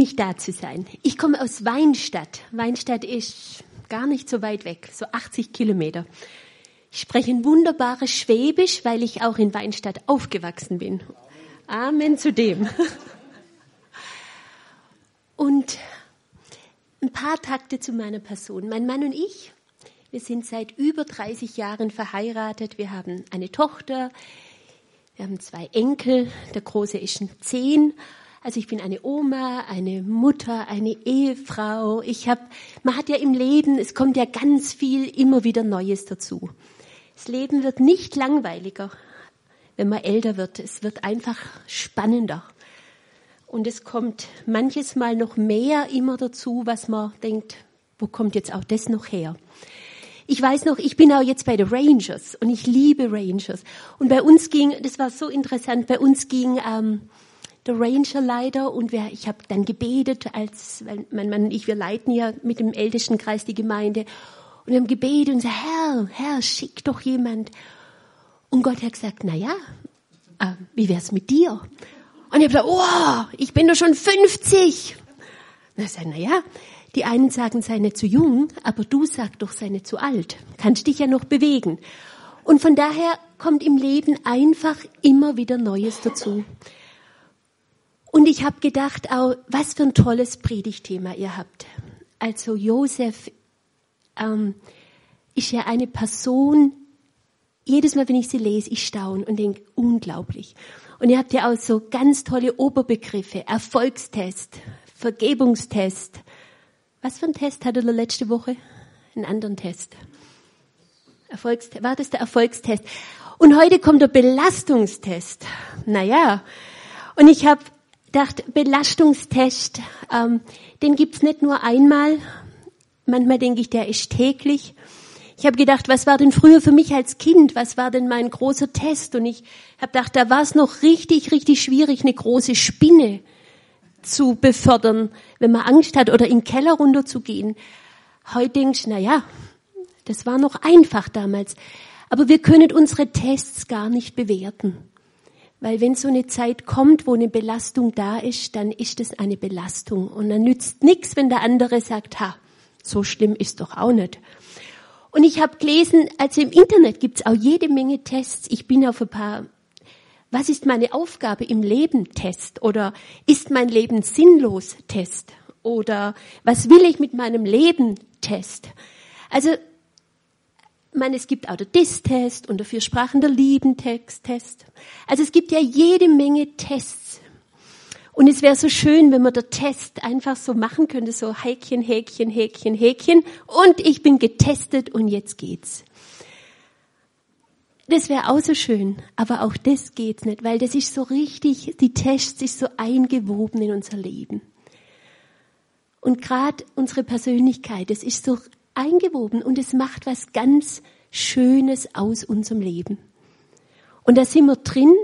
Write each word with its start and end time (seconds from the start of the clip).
mich 0.00 0.16
da 0.16 0.34
zu 0.34 0.50
sein. 0.50 0.86
Ich 1.02 1.18
komme 1.18 1.38
aus 1.42 1.66
Weinstadt. 1.66 2.40
Weinstadt 2.52 3.04
ist 3.04 3.62
gar 3.90 4.06
nicht 4.06 4.30
so 4.30 4.40
weit 4.40 4.64
weg, 4.64 4.88
so 4.90 5.04
80 5.12 5.52
Kilometer. 5.52 6.06
Ich 6.90 7.00
spreche 7.00 7.30
ein 7.30 7.44
wunderbares 7.44 8.08
Schwäbisch, 8.10 8.82
weil 8.86 9.02
ich 9.02 9.20
auch 9.20 9.36
in 9.36 9.52
Weinstadt 9.52 9.98
aufgewachsen 10.06 10.78
bin. 10.78 11.02
Amen 11.66 12.16
zu 12.16 12.32
dem. 12.32 12.66
Und 15.36 15.78
ein 17.02 17.12
paar 17.12 17.36
Takte 17.36 17.78
zu 17.78 17.92
meiner 17.92 18.20
Person. 18.20 18.70
Mein 18.70 18.86
Mann 18.86 19.04
und 19.04 19.12
ich, 19.12 19.52
wir 20.10 20.20
sind 20.20 20.46
seit 20.46 20.78
über 20.78 21.04
30 21.04 21.58
Jahren 21.58 21.90
verheiratet. 21.90 22.78
Wir 22.78 22.90
haben 22.90 23.24
eine 23.30 23.52
Tochter, 23.52 24.10
wir 25.16 25.26
haben 25.26 25.40
zwei 25.40 25.68
Enkel. 25.72 26.32
Der 26.54 26.62
Große 26.62 26.96
ist 26.96 27.18
schon 27.18 27.28
zehn. 27.40 27.92
Also 28.42 28.58
ich 28.58 28.68
bin 28.68 28.80
eine 28.80 29.00
Oma, 29.02 29.66
eine 29.68 30.00
Mutter, 30.00 30.66
eine 30.68 30.96
Ehefrau. 31.04 32.00
Ich 32.00 32.26
habe, 32.26 32.40
man 32.82 32.96
hat 32.96 33.10
ja 33.10 33.16
im 33.16 33.34
Leben, 33.34 33.78
es 33.78 33.94
kommt 33.94 34.16
ja 34.16 34.24
ganz 34.24 34.72
viel 34.72 35.06
immer 35.08 35.44
wieder 35.44 35.62
Neues 35.62 36.06
dazu. 36.06 36.48
Das 37.14 37.28
Leben 37.28 37.62
wird 37.62 37.80
nicht 37.80 38.16
langweiliger, 38.16 38.90
wenn 39.76 39.90
man 39.90 40.02
älter 40.02 40.38
wird. 40.38 40.58
Es 40.58 40.82
wird 40.82 41.04
einfach 41.04 41.36
spannender. 41.66 42.42
Und 43.46 43.66
es 43.66 43.84
kommt 43.84 44.26
manches 44.46 44.96
Mal 44.96 45.16
noch 45.16 45.36
mehr 45.36 45.90
immer 45.92 46.16
dazu, 46.16 46.62
was 46.64 46.88
man 46.88 47.12
denkt, 47.22 47.56
wo 47.98 48.06
kommt 48.06 48.34
jetzt 48.34 48.54
auch 48.54 48.64
das 48.64 48.88
noch 48.88 49.12
her? 49.12 49.36
Ich 50.26 50.40
weiß 50.40 50.64
noch, 50.64 50.78
ich 50.78 50.96
bin 50.96 51.12
auch 51.12 51.20
jetzt 51.20 51.44
bei 51.44 51.58
den 51.58 51.68
Rangers 51.68 52.36
und 52.36 52.48
ich 52.48 52.66
liebe 52.66 53.12
Rangers. 53.12 53.64
Und 53.98 54.08
bei 54.08 54.22
uns 54.22 54.48
ging, 54.48 54.72
das 54.80 54.98
war 54.98 55.10
so 55.10 55.28
interessant, 55.28 55.88
bei 55.88 55.98
uns 55.98 56.28
ging 56.28 56.58
ähm, 56.66 57.02
der 57.66 57.78
Rangerleiter 57.78 58.72
und 58.72 58.92
wir, 58.92 59.08
ich 59.12 59.28
habe 59.28 59.38
dann 59.48 59.64
gebetet, 59.64 60.34
als 60.34 60.84
mein 61.10 61.30
Mann 61.30 61.44
und 61.44 61.50
ich, 61.50 61.66
wir 61.66 61.74
leiten 61.74 62.12
ja 62.12 62.32
mit 62.42 62.58
dem 62.58 62.72
ältesten 62.72 63.18
Kreis 63.18 63.44
die 63.44 63.54
Gemeinde 63.54 64.00
und 64.64 64.72
wir 64.72 64.76
haben 64.76 64.86
gebetet 64.86 65.34
und 65.34 65.42
gesagt, 65.42 65.56
Herr, 65.64 66.08
Herr, 66.12 66.42
schick 66.42 66.84
doch 66.84 67.00
jemand. 67.00 67.50
Und 68.48 68.62
Gott 68.62 68.82
hat 68.82 68.92
gesagt, 68.92 69.24
na 69.24 69.34
ja, 69.34 69.54
äh, 70.38 70.52
wie 70.74 70.88
wär's 70.88 71.12
mit 71.12 71.30
dir? 71.30 71.60
Und 72.32 72.40
ich 72.40 72.48
habe 72.54 72.64
gesagt, 72.64 72.66
oh, 72.68 73.36
ich 73.36 73.52
bin 73.52 73.68
doch 73.68 73.74
schon 73.74 73.94
50. 73.94 74.96
Und 75.76 75.82
er 75.82 75.88
sagt, 75.88 76.06
na 76.08 76.16
ja, 76.16 76.42
die 76.94 77.04
einen 77.04 77.30
sagen, 77.30 77.62
sei 77.62 77.78
nicht 77.78 77.96
zu 77.96 78.06
jung, 78.06 78.48
aber 78.62 78.84
du 78.84 79.06
sagst 79.06 79.42
doch, 79.42 79.52
sei 79.52 79.68
nicht 79.68 79.86
zu 79.86 79.98
alt. 79.98 80.36
Kannst 80.56 80.86
dich 80.86 80.98
ja 80.98 81.06
noch 81.06 81.24
bewegen. 81.24 81.78
Und 82.44 82.60
von 82.60 82.74
daher 82.74 83.18
kommt 83.38 83.62
im 83.62 83.76
Leben 83.76 84.18
einfach 84.24 84.76
immer 85.02 85.36
wieder 85.36 85.58
Neues 85.58 86.00
dazu. 86.00 86.44
Und 88.12 88.26
ich 88.26 88.44
habe 88.44 88.60
gedacht, 88.60 89.12
auch, 89.12 89.36
was 89.46 89.74
für 89.74 89.84
ein 89.84 89.94
tolles 89.94 90.36
Predigtthema 90.36 91.14
ihr 91.14 91.36
habt. 91.36 91.66
Also 92.18 92.56
Josef 92.56 93.30
ähm, 94.18 94.54
ist 95.34 95.52
ja 95.52 95.66
eine 95.66 95.86
Person, 95.86 96.72
jedes 97.64 97.94
Mal, 97.94 98.08
wenn 98.08 98.16
ich 98.16 98.28
sie 98.28 98.38
lese, 98.38 98.70
ich 98.70 98.84
staune 98.84 99.24
und 99.24 99.38
denke, 99.38 99.62
unglaublich. 99.76 100.56
Und 100.98 101.08
ihr 101.08 101.18
habt 101.18 101.32
ja 101.32 101.50
auch 101.50 101.56
so 101.56 101.80
ganz 101.88 102.24
tolle 102.24 102.54
Oberbegriffe, 102.54 103.46
Erfolgstest, 103.46 104.58
Vergebungstest. 104.94 106.20
Was 107.02 107.18
für 107.18 107.26
ein 107.26 107.32
Test 107.32 107.64
hatte 107.64 107.80
er 107.80 107.92
letzte 107.92 108.28
Woche? 108.28 108.56
Einen 109.14 109.24
anderen 109.24 109.56
Test. 109.56 109.96
Erfolgstest, 111.28 111.82
war 111.82 111.94
das 111.94 112.10
der 112.10 112.20
Erfolgstest? 112.20 112.82
Und 113.38 113.56
heute 113.56 113.78
kommt 113.78 114.02
der 114.02 114.08
Belastungstest. 114.08 115.46
Naja, 115.86 116.42
und 117.16 117.28
ich 117.28 117.46
habe 117.46 117.62
gedacht, 118.12 118.44
Belastungstest, 118.52 119.80
ähm, 120.12 120.40
den 120.82 120.96
gibt's 120.96 121.22
nicht 121.22 121.42
nur 121.42 121.62
einmal. 121.62 122.18
Manchmal 123.06 123.38
denke 123.38 123.60
ich, 123.60 123.70
der 123.70 123.88
ist 123.88 124.10
täglich. 124.10 124.74
Ich 125.36 125.46
habe 125.46 125.56
gedacht, 125.56 125.88
was 125.88 126.06
war 126.06 126.18
denn 126.18 126.32
früher 126.32 126.60
für 126.60 126.72
mich 126.72 126.92
als 126.92 127.18
Kind? 127.18 127.54
Was 127.54 127.76
war 127.76 127.90
denn 127.90 128.08
mein 128.08 128.28
großer 128.28 128.72
Test? 128.72 129.14
Und 129.14 129.24
ich 129.24 129.42
habe 129.78 129.92
gedacht, 129.92 130.14
da 130.14 130.28
war 130.28 130.42
es 130.42 130.54
noch 130.54 130.82
richtig, 130.82 131.32
richtig 131.32 131.62
schwierig, 131.62 132.02
eine 132.02 132.12
große 132.12 132.54
Spinne 132.54 133.20
zu 134.02 134.34
befördern, 134.34 135.10
wenn 135.38 135.52
man 135.52 135.62
Angst 135.62 135.96
hat 135.96 136.10
oder 136.10 136.26
in 136.26 136.40
den 136.40 136.44
Keller 136.44 136.74
runterzugehen. 136.74 137.56
Heute 138.34 138.50
denkst 138.50 138.84
du, 138.84 138.90
na 138.90 138.98
ja, 138.98 139.22
das 140.04 140.26
war 140.26 140.38
noch 140.38 140.56
einfach 140.56 141.08
damals. 141.08 141.54
Aber 142.10 142.28
wir 142.28 142.40
können 142.40 142.72
unsere 142.72 143.10
Tests 143.12 143.68
gar 143.68 143.88
nicht 143.88 144.16
bewerten. 144.16 144.89
Weil 145.60 145.80
wenn 145.80 145.94
so 145.94 146.08
eine 146.08 146.26
Zeit 146.26 146.64
kommt, 146.64 147.06
wo 147.06 147.14
eine 147.14 147.28
Belastung 147.28 147.94
da 147.94 148.18
ist, 148.18 148.56
dann 148.56 148.72
ist 148.72 148.98
es 148.98 149.18
eine 149.18 149.36
Belastung. 149.36 150.08
Und 150.08 150.30
dann 150.30 150.42
nützt 150.42 150.82
nichts, 150.82 151.16
wenn 151.16 151.28
der 151.28 151.42
andere 151.42 151.80
sagt, 151.80 152.18
ha, 152.18 152.36
so 152.82 153.02
schlimm 153.02 153.34
ist 153.34 153.60
doch 153.60 153.76
auch 153.76 153.92
nicht. 153.92 154.18
Und 155.10 155.24
ich 155.24 155.40
habe 155.40 155.58
gelesen, 155.58 156.08
also 156.18 156.40
im 156.40 156.50
Internet 156.50 157.00
gibt's 157.00 157.26
auch 157.26 157.34
jede 157.34 157.68
Menge 157.68 158.02
Tests. 158.04 158.48
Ich 158.50 158.66
bin 158.66 158.86
auf 158.86 159.00
ein 159.02 159.08
paar, 159.08 159.46
was 160.30 160.48
ist 160.48 160.66
meine 160.66 160.94
Aufgabe 160.94 161.44
im 161.44 161.62
Leben 161.62 162.10
Test 162.14 162.62
oder 162.62 162.94
ist 163.26 163.50
mein 163.50 163.68
Leben 163.68 164.02
sinnlos 164.02 164.76
Test 164.88 165.32
oder 165.62 166.14
was 166.44 166.70
will 166.70 166.82
ich 166.82 167.00
mit 167.00 167.12
meinem 167.12 167.44
Leben 167.44 167.96
Test. 168.20 168.68
Also 169.28 169.50
meine, 170.92 171.16
es 171.16 171.26
gibt 171.26 171.48
auch 171.48 171.56
der 171.56 171.66
DIS-Test 171.66 172.48
und 172.48 172.64
Vier 172.66 172.80
Sprachen 172.80 173.20
der 173.20 173.30
Lieben-Test. 173.30 174.64
Also 175.06 175.22
es 175.22 175.32
gibt 175.32 175.52
ja 175.52 175.60
jede 175.60 176.08
Menge 176.08 176.56
Tests. 176.56 177.20
Und 178.12 178.28
es 178.28 178.42
wäre 178.42 178.56
so 178.56 178.68
schön, 178.68 179.12
wenn 179.12 179.22
man 179.22 179.32
der 179.32 179.50
Test 179.50 180.02
einfach 180.04 180.36
so 180.36 180.52
machen 180.52 180.88
könnte, 180.88 181.12
so 181.12 181.34
Häkchen, 181.34 181.80
Häkchen, 181.80 182.28
Häkchen, 182.28 182.74
Häkchen. 182.74 183.24
Und 183.46 183.80
ich 183.80 184.02
bin 184.02 184.18
getestet 184.18 184.90
und 184.90 185.08
jetzt 185.08 185.38
geht's. 185.38 185.84
Das 187.86 188.08
wäre 188.08 188.28
auch 188.28 188.40
so 188.40 188.54
schön, 188.54 188.96
aber 189.16 189.42
auch 189.42 189.56
das 189.56 189.94
geht 189.94 190.24
nicht, 190.24 190.44
weil 190.44 190.58
das 190.58 190.74
ist 190.76 190.94
so 190.94 191.02
richtig, 191.02 191.76
die 191.80 191.92
Tests 191.92 192.40
ist 192.40 192.58
so 192.58 192.68
eingewoben 192.76 193.62
in 193.62 193.72
unser 193.72 193.96
Leben. 193.96 194.42
Und 196.00 196.22
gerade 196.22 196.64
unsere 196.76 197.02
Persönlichkeit, 197.02 197.90
das 197.90 198.02
ist 198.02 198.24
so 198.24 198.38
eingewoben 198.74 199.42
und 199.42 199.58
es 199.58 199.72
macht 199.72 200.06
was 200.06 200.32
ganz 200.32 200.82
Schönes 201.10 201.94
aus 201.94 202.24
unserem 202.24 202.60
Leben. 202.60 202.98
Und 204.02 204.16
da 204.16 204.24
sind 204.24 204.46
wir 204.46 204.56
drin, 204.56 204.94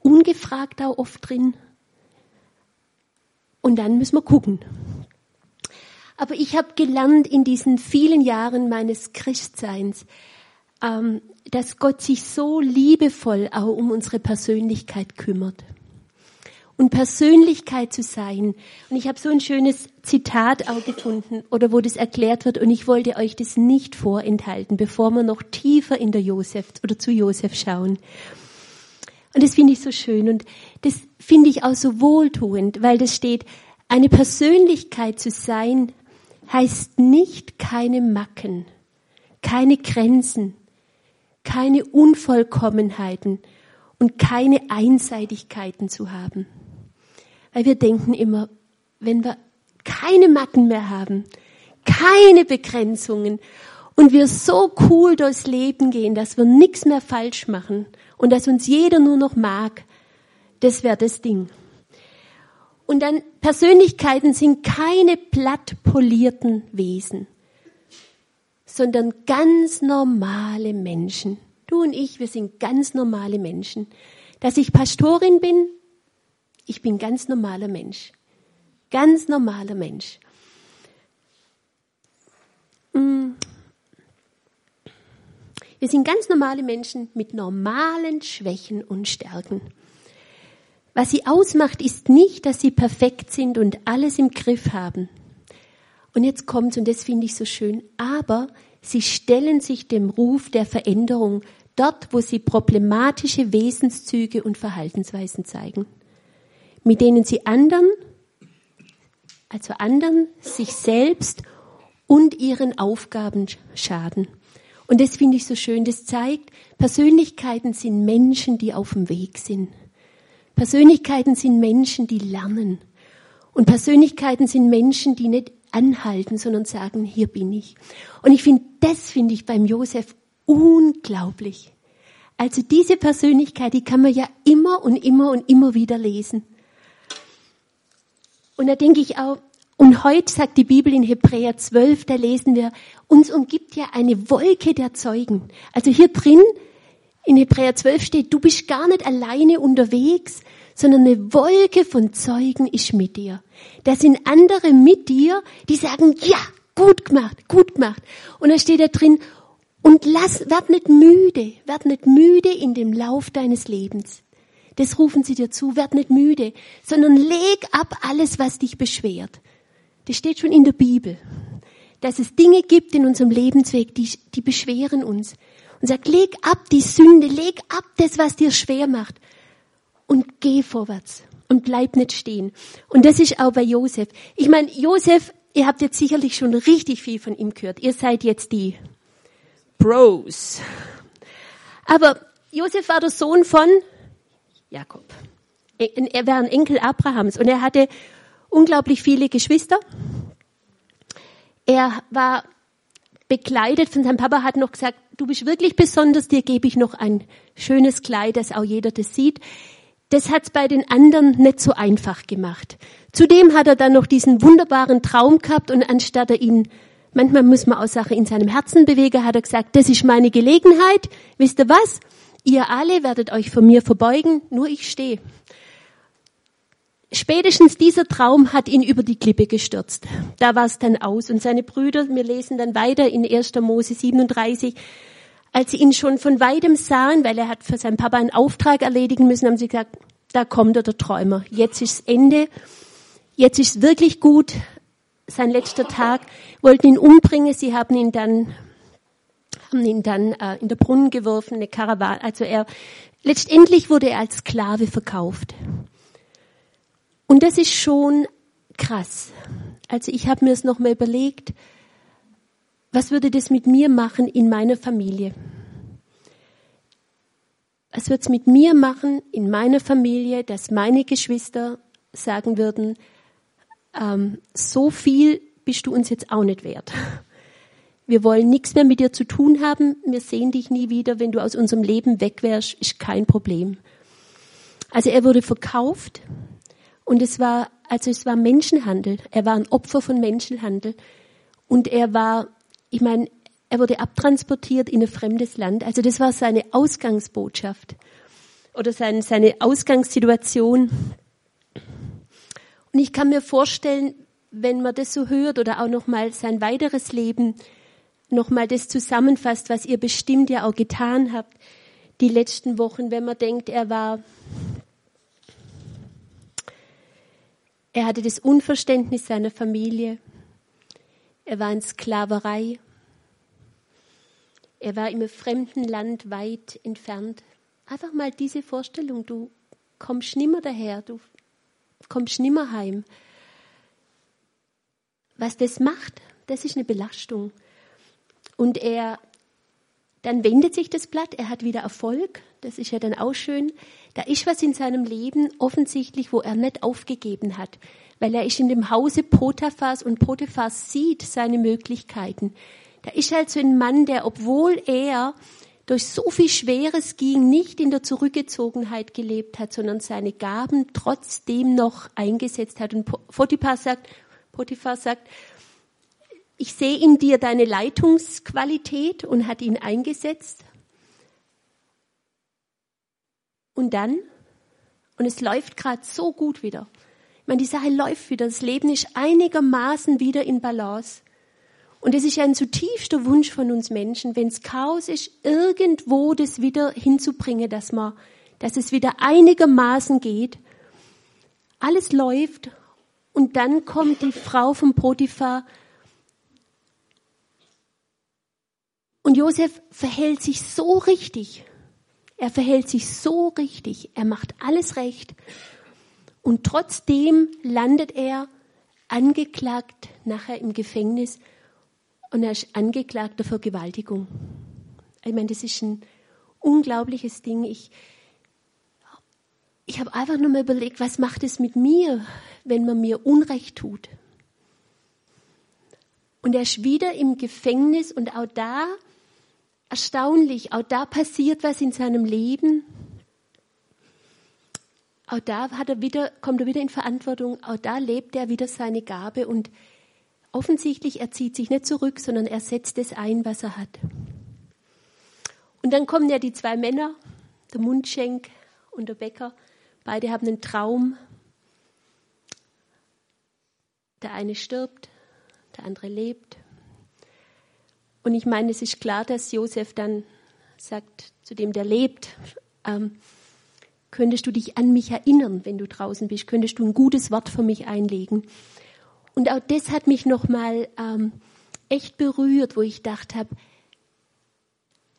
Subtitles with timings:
[0.00, 1.54] ungefragt auch oft drin.
[3.60, 4.60] Und dann müssen wir gucken.
[6.16, 10.06] Aber ich habe gelernt in diesen vielen Jahren meines Christseins,
[10.82, 15.64] ähm, dass Gott sich so liebevoll auch um unsere Persönlichkeit kümmert
[16.76, 18.54] und Persönlichkeit zu sein.
[18.90, 22.70] Und ich habe so ein schönes Zitat auch gefunden oder wo das erklärt wird und
[22.70, 27.10] ich wollte euch das nicht vorenthalten, bevor wir noch tiefer in der Josef oder zu
[27.10, 27.98] Josef schauen.
[29.34, 30.44] Und das finde ich so schön und
[30.82, 33.44] das finde ich auch so wohltuend, weil das steht,
[33.88, 35.92] eine Persönlichkeit zu sein
[36.52, 38.66] heißt nicht keine Macken,
[39.42, 40.54] keine Grenzen,
[41.42, 43.40] keine Unvollkommenheiten
[43.98, 46.46] und keine Einseitigkeiten zu haben.
[47.54, 48.50] Weil wir denken immer,
[49.00, 49.38] wenn wir
[49.84, 51.24] keine Macken mehr haben,
[51.86, 53.38] keine Begrenzungen
[53.94, 57.86] und wir so cool durchs Leben gehen, dass wir nichts mehr falsch machen
[58.18, 59.84] und dass uns jeder nur noch mag,
[60.60, 61.48] das wäre das Ding.
[62.86, 67.26] Und dann Persönlichkeiten sind keine platt polierten Wesen,
[68.66, 71.38] sondern ganz normale Menschen.
[71.66, 73.86] Du und ich, wir sind ganz normale Menschen.
[74.40, 75.68] Dass ich Pastorin bin,
[76.66, 78.12] ich bin ganz normaler Mensch.
[78.90, 80.20] Ganz normaler Mensch.
[82.92, 83.32] Mm.
[85.78, 89.60] Wir sind ganz normale Menschen mit normalen Schwächen und Stärken.
[90.94, 95.08] Was sie ausmacht, ist nicht, dass sie perfekt sind und alles im Griff haben.
[96.14, 98.46] Und jetzt kommt's, und das finde ich so schön, aber
[98.80, 101.42] sie stellen sich dem Ruf der Veränderung
[101.74, 105.86] dort, wo sie problematische Wesenszüge und Verhaltensweisen zeigen,
[106.84, 107.90] mit denen sie anderen,
[109.48, 111.42] also anderen, sich selbst
[112.06, 114.28] und ihren Aufgaben schaden.
[114.86, 115.84] Und das finde ich so schön.
[115.84, 119.70] Das zeigt, Persönlichkeiten sind Menschen, die auf dem Weg sind.
[120.54, 122.78] Persönlichkeiten sind Menschen, die lernen.
[123.52, 127.76] Und Persönlichkeiten sind Menschen, die nicht anhalten, sondern sagen, hier bin ich.
[128.22, 130.14] Und ich finde, das finde ich beim Josef
[130.44, 131.72] unglaublich.
[132.36, 136.42] Also diese Persönlichkeit, die kann man ja immer und immer und immer wieder lesen.
[138.56, 139.38] Und da denke ich auch,
[139.76, 142.70] und heute sagt die Bibel in Hebräer 12, da lesen wir,
[143.08, 145.48] uns umgibt ja eine Wolke der Zeugen.
[145.72, 146.40] Also hier drin
[147.24, 150.42] in Hebräer 12 steht, du bist gar nicht alleine unterwegs,
[150.74, 153.42] sondern eine Wolke von Zeugen ist mit dir.
[153.82, 156.38] Da sind andere mit dir, die sagen, ja,
[156.76, 158.02] gut gemacht, gut gemacht.
[158.38, 159.18] Und da steht da drin,
[159.82, 164.23] und lass, werd nicht müde, werd nicht müde in dem Lauf deines Lebens.
[164.76, 166.52] Das rufen sie dir zu, werd nicht müde,
[166.84, 169.40] sondern leg ab alles, was dich beschwert.
[170.06, 171.16] Das steht schon in der Bibel,
[172.00, 175.34] dass es Dinge gibt in unserem Lebensweg, die, die beschweren uns.
[175.80, 179.16] Und sagt, leg ab die Sünde, leg ab das, was dir schwer macht
[180.06, 182.52] und geh vorwärts und bleib nicht stehen.
[182.88, 184.08] Und das ist auch bei Josef.
[184.34, 187.80] Ich meine, Josef, ihr habt jetzt sicherlich schon richtig viel von ihm gehört.
[187.80, 188.76] Ihr seid jetzt die
[189.78, 190.60] Bros.
[191.86, 193.68] Aber Josef war der Sohn von
[194.74, 195.04] Jakob.
[195.78, 197.88] Er war ein Enkel Abrahams und er hatte
[198.48, 199.78] unglaublich viele Geschwister.
[201.64, 202.44] Er war
[203.28, 206.94] bekleidet von seinem Papa, hat noch gesagt, du bist wirklich besonders, dir gebe ich noch
[206.94, 207.24] ein
[207.54, 209.40] schönes Kleid, dass auch jeder das sieht.
[210.10, 212.76] Das hat's bei den anderen nicht so einfach gemacht.
[213.12, 216.68] Zudem hat er dann noch diesen wunderbaren Traum gehabt und anstatt er ihn,
[217.12, 220.30] manchmal muss man auch Sachen in seinem Herzen bewegen, hat er gesagt, das ist meine
[220.30, 222.00] Gelegenheit, wisst ihr was?
[222.44, 225.18] Ihr alle werdet euch vor mir verbeugen, nur ich stehe.
[227.10, 230.06] Spätestens dieser Traum hat ihn über die Klippe gestürzt.
[230.38, 231.30] Da war es dann aus.
[231.30, 233.54] Und seine Brüder, wir lesen dann weiter in 1.
[233.60, 234.74] Mose 37,
[235.52, 238.82] als sie ihn schon von weitem sahen, weil er hat für seinen Papa einen Auftrag
[238.82, 239.96] erledigen müssen, haben sie gesagt,
[240.32, 241.44] da kommt er, der Träumer.
[241.50, 242.48] Jetzt ist Ende.
[243.36, 244.52] Jetzt ist wirklich gut.
[245.28, 246.22] Sein letzter Tag.
[246.60, 247.54] Wollten ihn umbringen.
[247.54, 248.52] Sie haben ihn dann,
[249.74, 252.22] haben ihn dann äh, in der Brunnen geworfen, eine Karawane.
[252.22, 252.66] Also er,
[253.22, 255.54] letztendlich wurde er als Sklave verkauft.
[257.26, 258.26] Und das ist schon
[258.76, 259.32] krass.
[259.88, 261.52] Also ich habe mir es nochmal überlegt,
[262.92, 265.34] was würde das mit mir machen in meiner Familie?
[267.92, 271.78] Was wird es mit mir machen in meiner Familie, dass meine Geschwister
[272.12, 272.96] sagen würden,
[274.00, 276.92] ähm, so viel bist du uns jetzt auch nicht wert.
[278.06, 279.96] Wir wollen nichts mehr mit dir zu tun haben.
[280.04, 281.18] Wir sehen dich nie wieder.
[281.18, 283.78] Wenn du aus unserem Leben weg wärst, ist kein Problem.
[284.90, 286.20] Also er wurde verkauft
[287.04, 289.18] und es war, also es war Menschenhandel.
[289.30, 290.94] Er war ein Opfer von Menschenhandel.
[291.66, 292.48] Und er war,
[292.90, 293.28] ich meine,
[293.70, 295.84] er wurde abtransportiert in ein fremdes Land.
[295.84, 297.96] Also das war seine Ausgangsbotschaft
[298.74, 300.90] oder sein, seine Ausgangssituation.
[302.92, 304.14] Und ich kann mir vorstellen,
[304.50, 307.54] wenn man das so hört oder auch nochmal sein weiteres Leben
[308.30, 311.56] nochmal das zusammenfasst, was ihr bestimmt ja auch getan habt,
[312.20, 314.20] die letzten Wochen, wenn man denkt, er war
[317.96, 320.18] Er hatte das Unverständnis seiner Familie.
[321.44, 322.80] Er war in Sklaverei.
[324.80, 327.44] Er war im fremden Land weit entfernt.
[327.86, 329.48] Einfach mal diese Vorstellung, du
[330.00, 331.20] kommst nimmer daher, du
[332.08, 333.04] kommst nimmer heim.
[335.36, 337.52] Was das macht, das ist eine Belastung.
[338.56, 339.18] Und er,
[340.22, 343.72] dann wendet sich das Blatt, er hat wieder Erfolg, das ist ja dann auch schön.
[344.14, 347.78] Da ist was in seinem Leben offensichtlich, wo er nicht aufgegeben hat,
[348.20, 352.54] weil er ist in dem Hause Potiphas und Potiphas sieht seine Möglichkeiten.
[353.02, 355.34] Da ist halt so ein Mann, der, obwohl er
[355.86, 361.74] durch so viel Schweres ging, nicht in der Zurückgezogenheit gelebt hat, sondern seine Gaben trotzdem
[361.74, 362.94] noch eingesetzt hat.
[362.94, 364.08] Und Potiphar sagt,
[364.52, 365.28] Potiphar sagt,
[366.56, 370.64] ich sehe in dir deine Leitungsqualität und hat ihn eingesetzt.
[373.74, 374.18] Und dann,
[375.18, 376.88] und es läuft gerade so gut wieder.
[377.40, 378.46] Ich meine, die Sache läuft wieder.
[378.46, 381.22] Das Leben ist einigermaßen wieder in Balance.
[382.00, 386.60] Und es ist ein zutiefster Wunsch von uns Menschen, wenn es Chaos ist, irgendwo das
[386.60, 388.12] wieder hinzubringen, dass man,
[388.58, 390.58] dass es wieder einigermaßen geht.
[391.80, 392.70] alles läuft
[393.32, 395.66] und dann kommt die Frau vom Potiphar
[399.24, 401.64] und Josef verhält sich so richtig.
[402.36, 404.10] Er verhält sich so richtig.
[404.14, 405.34] Er macht alles recht.
[406.42, 408.48] Und trotzdem landet er
[409.08, 411.38] angeklagt nachher im Gefängnis
[412.32, 414.26] und er ist angeklagt der Vergewaltigung.
[415.24, 416.02] Ich meine, das ist ein
[416.60, 417.64] unglaubliches Ding.
[417.64, 417.90] Ich,
[419.86, 422.26] ich habe einfach nur mal überlegt, was macht es mit mir,
[422.64, 424.10] wenn man mir Unrecht tut?
[426.42, 428.86] Und er ist wieder im Gefängnis und auch da,
[429.88, 432.84] erstaunlich, auch da passiert was in seinem Leben.
[435.26, 439.02] Auch da er wieder, kommt er wieder in Verantwortung, auch da lebt er wieder seine
[439.02, 439.70] Gabe und
[440.52, 443.98] offensichtlich, er zieht sich nicht zurück, sondern er setzt es ein, was er hat.
[445.82, 447.14] Und dann kommen ja die zwei Männer,
[447.72, 448.48] der Mundschenk
[448.92, 449.54] und der Bäcker.
[450.04, 451.16] Beide haben einen Traum.
[454.22, 455.08] Der eine stirbt,
[455.76, 456.56] der andere lebt.
[458.24, 460.24] Und ich meine, es ist klar, dass Josef dann
[460.78, 462.30] sagt zu dem, der lebt,
[462.86, 463.16] ähm,
[464.10, 467.50] könntest du dich an mich erinnern, wenn du draußen bist, könntest du ein gutes Wort
[467.50, 468.44] für mich einlegen.
[469.34, 471.32] Und auch das hat mich nochmal ähm,
[471.90, 473.50] echt berührt, wo ich gedacht habe,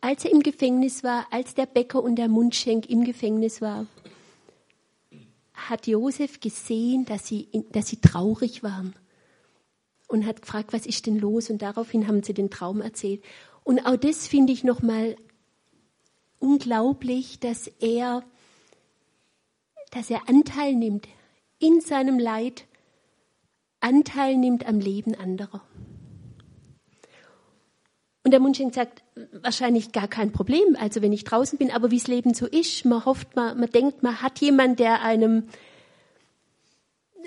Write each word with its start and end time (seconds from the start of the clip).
als 0.01 0.25
er 0.25 0.31
im 0.31 0.41
Gefängnis 0.41 1.03
war, 1.03 1.27
als 1.31 1.53
der 1.53 1.65
Bäcker 1.67 2.01
und 2.01 2.15
der 2.15 2.27
Mundschenk 2.27 2.89
im 2.89 3.03
Gefängnis 3.03 3.62
war, 3.62 3.85
hat 5.53 5.88
Josef 5.88 6.39
gesehen, 6.39 7.05
dass 7.05 7.27
sie, 7.27 7.47
dass 7.71 7.88
sie 7.88 7.97
traurig 7.97 8.63
waren 8.63 8.95
und 10.07 10.25
hat 10.25 10.41
gefragt, 10.41 10.74
was 10.74 10.85
ist 10.85 11.05
denn 11.05 11.17
los? 11.17 11.50
Und 11.50 11.62
daraufhin 11.62 12.07
haben 12.07 12.24
sie 12.24 12.33
den 12.33 12.50
Traum 12.50 12.81
erzählt. 12.81 13.24
Und 13.63 13.85
auch 13.85 13.97
das 13.97 14.27
finde 14.27 14.53
ich 14.53 14.63
nochmal 14.63 15.15
unglaublich, 16.39 17.39
dass 17.39 17.67
er, 17.67 18.24
dass 19.91 20.09
er 20.09 20.29
Anteil 20.29 20.75
nimmt 20.75 21.07
in 21.59 21.81
seinem 21.81 22.19
Leid 22.19 22.65
Anteil 23.85 24.35
nimmt 24.35 24.65
am 24.65 24.79
Leben 24.79 25.13
anderer. 25.13 25.62
Und 28.24 28.31
der 28.31 28.39
Mundschenk 28.39 28.74
sagt, 28.74 29.03
wahrscheinlich 29.43 29.91
gar 29.91 30.07
kein 30.07 30.31
Problem, 30.31 30.75
also 30.79 31.03
wenn 31.03 31.13
ich 31.13 31.24
draußen 31.24 31.59
bin, 31.59 31.69
aber 31.69 31.91
wie 31.91 32.00
das 32.00 32.07
Leben 32.07 32.33
so 32.33 32.47
ist, 32.47 32.83
man 32.85 33.05
hofft, 33.05 33.35
man, 33.35 33.59
man 33.59 33.69
denkt, 33.69 34.01
man 34.01 34.24
hat 34.24 34.39
jemand, 34.39 34.79
der 34.79 35.03
einem, 35.03 35.43